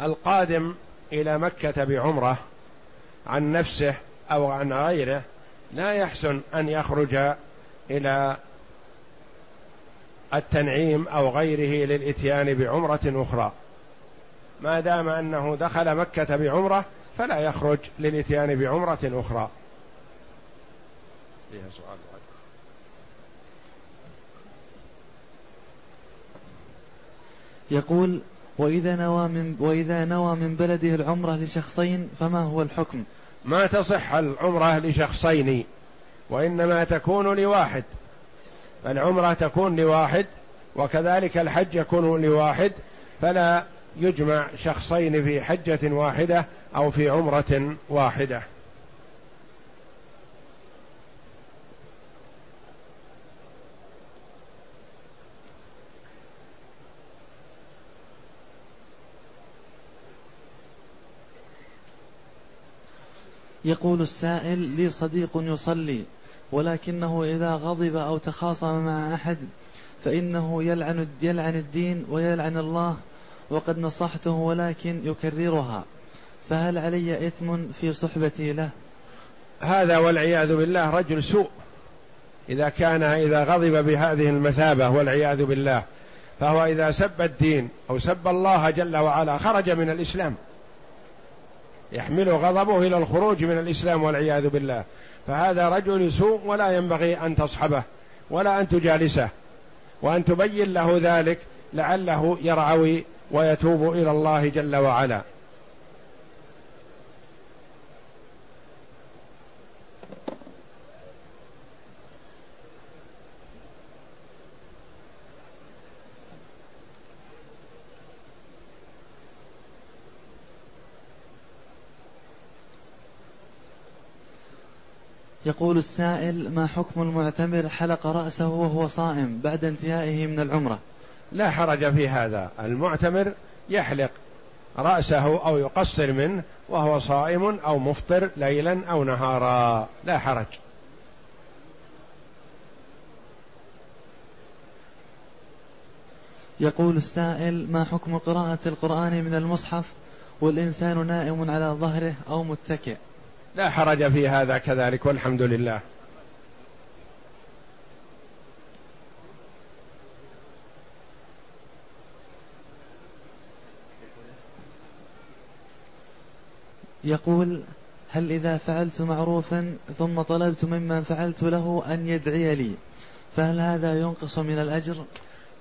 القادم 0.02 0.76
إلى 1.14 1.38
مكة 1.38 1.84
بعمرة 1.84 2.38
عن 3.28 3.52
نفسه 3.52 3.96
أو 4.32 4.52
عن 4.52 4.74
غيره 4.74 5.22
لا 5.74 5.92
يحسن 5.92 6.42
أن 6.56 6.70
يخرج 6.70 7.36
إلى 7.90 8.38
التنعيم 10.34 11.08
أو 11.08 11.30
غيره 11.30 11.86
للإتيان 11.86 12.54
بعمرة 12.54 13.00
أخرى. 13.06 13.52
ما 14.62 14.80
دام 14.80 15.10
أنه 15.10 15.56
دخل 15.56 15.96
مكة 15.96 16.36
بعمرة 16.38 16.86
فلا 17.18 17.40
يخرج 17.40 17.78
للإتيان 18.00 18.56
بعمرة 18.56 19.00
أخرى. 19.04 19.50
فيها 21.54 21.70
سؤال 21.78 21.98
يقول 27.72 28.20
وإذا 28.58 28.96
نوى 28.96 29.28
من 29.28 29.56
وإذا 29.60 30.06
نوى 30.06 30.36
من 30.36 30.56
بلده 30.56 30.96
العمرة 30.96 31.36
لشخصين 31.36 32.10
فما 32.20 32.40
هو 32.40 32.62
الحكم؟ 32.62 33.04
ما 33.46 33.66
تصح 33.66 34.14
العمرة 34.14 34.80
لشخصين 34.80 35.66
وإنما 36.30 36.84
تكون 36.84 37.40
لواحد. 37.40 37.84
العمرة 38.86 39.34
تكون 39.34 39.76
لواحد 39.76 40.26
وكذلك 40.76 41.38
الحج 41.38 41.76
يكون 41.76 42.22
لواحد 42.22 42.72
فلا 43.22 43.64
يجمع 44.00 44.48
شخصين 44.64 45.24
في 45.24 45.42
حجة 45.42 45.80
واحدة 45.84 46.46
أو 46.76 46.92
في 46.92 47.10
عمرة 47.10 47.76
واحدة. 47.90 48.42
يقول 63.66 64.02
السائل 64.02 64.60
لي 64.60 64.90
صديق 64.90 65.30
يصلي 65.36 66.04
ولكنه 66.52 67.24
إذا 67.24 67.56
غضب 67.56 67.96
أو 67.96 68.18
تخاصم 68.18 68.86
مع 68.86 69.14
أحد 69.14 69.38
فإنه 70.06 70.64
يلعن 70.64 71.08
يلعن 71.22 71.56
الدين 71.56 72.06
ويلعن 72.10 72.58
الله 72.58 72.98
وقد 73.50 73.80
نصحته 73.80 74.32
ولكن 74.32 75.02
يكررها. 75.04 75.84
فهل 76.50 76.78
علي 76.78 77.28
إثم 77.28 77.58
في 77.82 77.94
صحبتي 77.94 78.54
له؟ 78.54 78.70
هذا 79.60 79.98
والعياذ 79.98 80.56
بالله 80.56 80.90
رجل 80.90 81.24
سوء. 81.24 81.50
إذا 82.50 82.70
كان 82.70 83.04
إذا 83.04 83.44
غضب 83.44 83.86
بهذه 83.86 84.30
المثابة 84.30 84.90
والعياذ 84.90 85.46
بالله 85.46 85.84
فهو 86.40 86.66
إذا 86.66 86.92
سب 86.92 87.22
الدين 87.22 87.70
أو 87.90 88.00
سب 88.00 88.28
الله 88.28 88.70
جل 88.70 88.98
وعلا 88.98 89.38
خرج 89.38 89.70
من 89.70 89.90
الإسلام. 89.90 90.36
يحمل 91.94 92.30
غضبه 92.30 92.88
إلى 92.88 92.98
الخروج 92.98 93.44
من 93.44 93.58
الإسلام 93.58 94.04
والعياذ 94.04 94.50
بالله. 94.50 94.84
فهذا 95.28 95.70
رجل 95.70 96.12
سوء 96.12 96.40
ولا 96.46 96.78
ينبغي 96.78 97.18
أن 97.18 97.36
تصحبه 97.36 97.84
ولا 98.30 98.60
أن 98.60 98.68
تجالسه. 98.68 99.30
وأن 100.02 100.26
تبين 100.26 100.74
له 100.74 101.00
ذلك 101.04 101.40
لعله 101.74 102.38
يرعوي 102.42 103.04
ويتوب 103.32 103.94
إلى 103.94 104.12
الله 104.12 104.48
جل 104.48 104.76
وعلا. 104.76 105.22
يقول 125.46 125.78
السائل 125.78 126.52
ما 126.54 126.68
حكم 126.68 127.02
المعتمر 127.02 127.70
حلق 127.70 128.08
رأسه 128.08 128.48
وهو 128.48 128.88
صائم 128.88 129.40
بعد 129.44 129.66
انتهائه 129.66 130.28
من 130.28 130.40
العمرة؟ 130.40 130.80
لا 131.32 131.50
حرج 131.50 131.94
في 131.94 132.10
هذا. 132.10 132.52
المعتمر 132.60 133.34
يحلق 133.70 134.12
رأسه 134.78 135.46
أو 135.46 135.58
يقصر 135.58 136.12
منه 136.12 136.44
وهو 136.70 137.00
صائم 137.00 137.60
أو 137.60 137.80
مفطر 137.80 138.30
ليلا 138.38 138.82
أو 138.90 139.04
نهارا. 139.04 139.88
لا 140.06 140.18
حرج. 140.18 140.46
يقول 146.60 146.98
السائل 146.98 147.72
ما 147.72 147.84
حكم 147.84 148.18
قراءة 148.18 148.60
القرآن 148.66 149.24
من 149.24 149.36
المصحف 149.36 149.92
والإنسان 150.42 151.08
نائم 151.08 151.52
على 151.52 151.66
ظهره 151.66 152.14
أو 152.30 152.44
متكئ؟ 152.44 152.96
لا 153.56 153.70
حرج 153.70 154.12
في 154.12 154.30
هذا 154.30 154.58
كذلك 154.58 155.06
والحمد 155.06 155.42
لله. 155.42 155.80
يقول 167.04 167.62
هل 168.12 168.32
إذا 168.32 168.58
فعلت 168.58 169.02
معروفا 169.02 169.78
ثم 169.98 170.22
طلبت 170.22 170.66
ممن 170.66 171.04
فعلت 171.04 171.44
له 171.44 171.84
أن 171.88 172.08
يدعي 172.08 172.56
لي 172.56 172.72
فهل 173.36 173.60
هذا 173.60 174.00
ينقص 174.00 174.40
من 174.40 174.60
الأجر؟ 174.60 174.96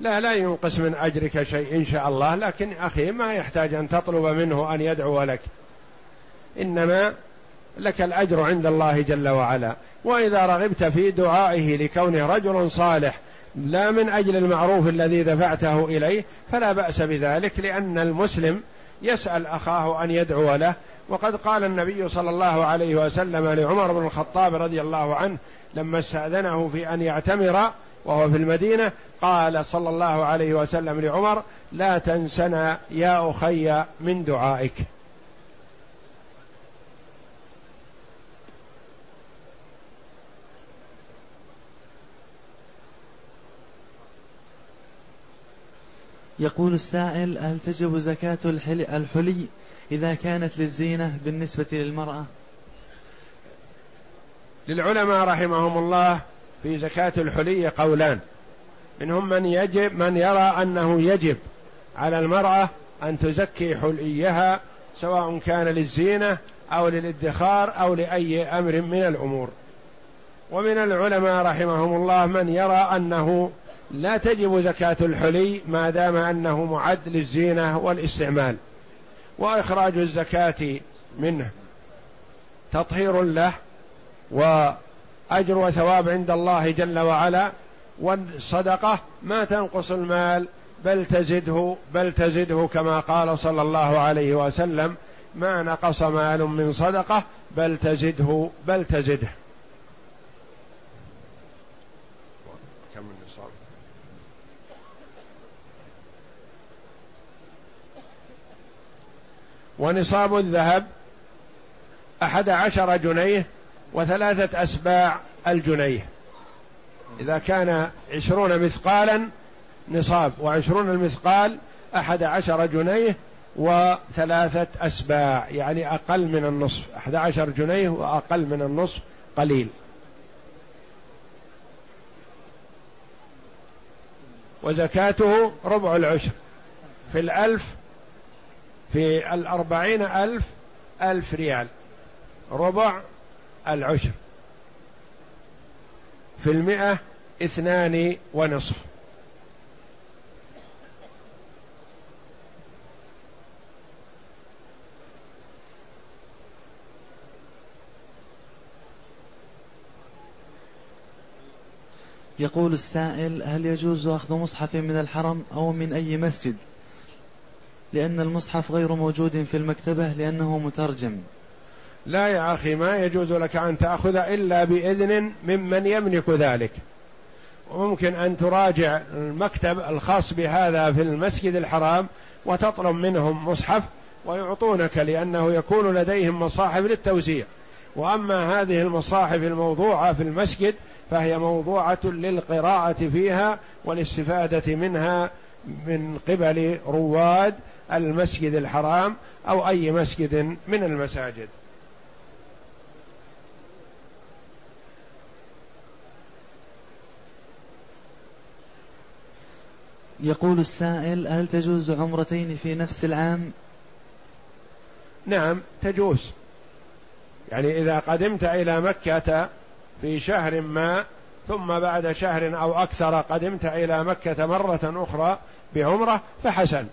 لا 0.01 0.21
لا 0.21 0.35
ينقص 0.35 0.79
من 0.79 0.95
أجرك 0.95 1.43
شيء 1.43 1.77
إن 1.77 1.85
شاء 1.85 2.09
الله 2.09 2.35
لكن 2.35 2.73
أخي 2.73 3.11
ما 3.11 3.35
يحتاج 3.35 3.75
أن 3.75 3.89
تطلب 3.89 4.25
منه 4.25 4.75
أن 4.75 4.81
يدعو 4.81 5.23
لك. 5.23 5.41
إنما 6.61 7.15
لك 7.79 8.01
الأجر 8.01 8.41
عند 8.41 8.67
الله 8.67 9.01
جل 9.01 9.29
وعلا. 9.29 9.77
وإذا 10.05 10.47
رغبت 10.47 10.85
في 10.85 11.11
دعائه 11.11 11.77
لكونه 11.77 12.27
رجل 12.27 12.71
صالح 12.71 13.19
لا 13.57 13.91
من 13.91 14.09
أجل 14.09 14.37
المعروف 14.37 14.89
الذي 14.89 15.23
دفعته 15.23 15.85
إليه 15.85 16.25
فلا 16.53 16.73
بأس 16.73 17.03
بذلك 17.03 17.61
لأن 17.61 17.99
المسلم 17.99 18.61
يسأل 19.03 19.47
أخاه 19.47 20.05
أن 20.05 20.11
يدعو 20.11 20.55
له. 20.55 20.75
وقد 21.09 21.37
قال 21.37 21.65
النبي 21.65 22.09
صلى 22.09 22.31
الله 22.31 22.65
عليه 22.65 23.07
وسلم 23.07 23.49
لعمر 23.49 23.93
بن 23.93 24.07
الخطاب 24.07 24.55
رضي 24.55 24.81
الله 24.81 25.17
عنه 25.17 25.37
لما 25.75 25.99
استأذنه 25.99 26.69
في 26.69 26.95
أن 26.95 27.03
يعتمر 27.03 27.71
وهو 28.05 28.31
في 28.31 28.37
المدينة 28.37 28.93
قال 29.23 29.65
صلى 29.65 29.89
الله 29.89 30.25
عليه 30.25 30.55
وسلم 30.55 31.01
لعمر 31.01 31.43
لا 31.73 31.99
تنسنا 31.99 32.79
يا 32.91 33.31
أخي 33.31 33.85
من 34.01 34.25
دعائك. 34.25 34.73
يقول 46.43 46.75
السائل 46.75 47.39
هل 47.39 47.59
تجب 47.67 47.99
زكاة 47.99 48.39
الحلي 48.45 49.47
إذا 49.93 50.15
كانت 50.15 50.59
للزينة 50.59 51.19
بالنسبة 51.25 51.67
للمرأة؟ 51.73 52.25
للعلماء 54.69 55.29
رحمهم 55.29 55.79
الله 55.79 56.21
في 56.63 56.79
زكاة 56.79 57.13
الحلي 57.19 57.69
قولان. 57.69 58.19
منهم 59.01 59.29
من 59.29 59.47
يجب 59.47 59.99
من 59.99 60.17
يرى 60.17 60.63
أنه 60.63 61.01
يجب 61.01 61.37
على 61.97 62.19
المرأة 62.19 62.69
أن 63.03 63.19
تزكي 63.19 63.77
حليها 63.77 64.61
سواء 65.01 65.39
كان 65.39 65.69
للزينة 65.69 66.39
أو 66.73 66.89
للادخار 66.89 67.73
أو 67.81 67.95
لأي 67.95 68.45
أمر 68.45 68.81
من 68.81 69.03
الأمور. 69.03 69.49
ومن 70.51 70.79
العلماء 70.79 71.47
رحمهم 71.47 71.97
الله 71.97 72.27
من 72.27 72.49
يرى 72.49 72.89
أنه 72.97 73.53
لا 73.91 74.17
تجب 74.17 74.61
زكاة 74.61 74.97
الحلي 75.01 75.61
ما 75.69 75.91
دام 75.91 76.17
أنه 76.17 76.65
معد 76.65 76.99
للزينة 77.07 77.79
والاستعمال 77.79 78.57
وإخراج 79.39 79.99
الزكاة 79.99 80.81
منه 81.19 81.51
تطهير 82.73 83.23
له 83.23 83.53
وأجر 84.31 85.59
وثواب 85.59 86.09
عند 86.09 86.31
الله 86.31 86.71
جل 86.71 86.99
وعلا 86.99 87.53
والصدقة 88.01 89.01
ما 89.23 89.45
تنقص 89.45 89.91
المال 89.91 90.49
بل 90.85 91.07
تزده 91.07 91.77
بل 91.95 92.13
تزده 92.13 92.69
كما 92.73 93.01
قال 93.01 93.39
صلى 93.39 93.63
الله 93.63 93.99
عليه 93.99 94.47
وسلم 94.47 94.95
ما 95.35 95.63
نقص 95.63 96.03
مال 96.03 96.47
من 96.47 96.73
صدقة 96.73 97.23
بل 97.57 97.77
تزده 97.77 98.49
بل 98.67 98.85
تزده. 98.85 99.29
ونصاب 109.83 110.39
الذهب 110.39 110.87
أحد 112.23 112.49
عشر 112.49 112.97
جنيه 112.97 113.47
وثلاثة 113.93 114.63
أسباع 114.63 115.21
الجنيه. 115.47 116.07
إذا 117.21 117.39
كان 117.39 117.91
عشرون 118.13 118.59
مثقالا 118.59 119.29
نصاب 119.89 120.33
وعشرون 120.41 120.91
المثقال 120.91 121.59
أحد 121.97 122.23
عشر 122.23 122.67
جنيه 122.67 123.17
وثلاثة 123.57 124.67
أسباع 124.81 125.47
يعني 125.51 125.95
أقل 125.95 126.27
من 126.27 126.45
النصف 126.45 126.85
أحد 126.97 127.15
عشر 127.15 127.51
جنيه 127.51 127.89
وأقل 127.89 128.47
من 128.47 128.63
النصف 128.63 129.01
قليل. 129.37 129.69
وزكاته 134.63 135.53
ربع 135.65 135.97
العشر. 135.97 136.31
في 137.13 137.21
الألف 137.21 137.65
في 138.93 139.35
الأربعين 139.35 140.03
ألف 140.03 140.45
ألف 141.03 141.35
ريال. 141.35 141.67
ربع 142.53 143.01
العشر. 143.69 144.11
في 146.45 146.51
المئة 146.51 146.99
اثنان 147.43 148.17
ونصف. 148.35 148.77
يقول 162.39 162.73
السائل 162.73 163.43
هل 163.43 163.67
يجوز 163.67 164.07
أخذ 164.07 164.35
مصحف 164.35 164.75
من 164.75 165.01
الحرم 165.01 165.45
أو 165.55 165.73
من 165.73 165.93
أي 165.93 166.17
مسجد؟ 166.17 166.57
لأن 167.93 168.21
المصحف 168.21 168.73
غير 168.73 168.95
موجود 168.95 169.47
في 169.51 169.57
المكتبة 169.57 170.09
لأنه 170.09 170.59
مترجم. 170.59 171.17
لا 172.07 172.29
يا 172.29 172.55
أخي 172.55 172.75
ما 172.75 172.97
يجوز 172.97 173.33
لك 173.33 173.57
أن 173.57 173.79
تأخذ 173.79 174.17
إلا 174.17 174.65
بإذن 174.65 175.33
ممن 175.45 175.87
يملك 175.87 176.31
ذلك. 176.31 176.71
وممكن 177.71 178.15
أن 178.15 178.37
تراجع 178.37 179.01
المكتب 179.15 179.79
الخاص 179.81 180.33
بهذا 180.33 180.93
في 180.93 181.03
المسجد 181.03 181.57
الحرام 181.57 182.07
وتطلب 182.47 182.97
منهم 182.97 183.49
مصحف 183.49 183.83
ويعطونك 184.27 184.99
لأنه 184.99 185.53
يكون 185.53 185.95
لديهم 185.95 186.43
مصاحف 186.43 186.81
للتوزيع. 186.81 187.45
وأما 187.97 188.61
هذه 188.61 188.83
المصاحف 188.83 189.43
الموضوعة 189.43 190.13
في 190.13 190.23
المسجد 190.23 190.75
فهي 191.11 191.39
موضوعة 191.39 191.99
للقراءة 192.05 193.09
فيها 193.13 193.59
والاستفادة 193.85 194.75
منها 194.75 195.31
من 195.87 196.19
قبل 196.29 196.79
رواد 196.87 197.55
المسجد 197.93 198.55
الحرام 198.55 199.17
أو 199.49 199.69
أي 199.69 199.93
مسجد 199.93 200.57
من 200.69 200.85
المساجد. 200.85 201.49
يقول 210.21 210.61
السائل 210.61 211.27
هل 211.27 211.47
تجوز 211.47 211.91
عمرتين 211.91 212.59
في 212.63 212.75
نفس 212.75 213.05
العام؟ 213.05 213.51
نعم 215.27 215.61
تجوز. 215.83 216.31
يعني 217.51 217.83
إذا 217.83 217.99
قدمت 217.99 218.45
إلى 218.45 218.81
مكة 218.81 219.49
في 220.01 220.21
شهر 220.21 220.61
ما 220.61 221.05
ثم 221.49 221.79
بعد 221.79 222.13
شهر 222.13 222.61
أو 222.61 222.83
أكثر 222.83 223.21
قدمت 223.21 223.65
إلى 223.65 224.05
مكة 224.05 224.47
مرة 224.47 225.05
أخرى 225.09 225.39
بعمرة 225.75 226.21
فحسن. 226.45 226.87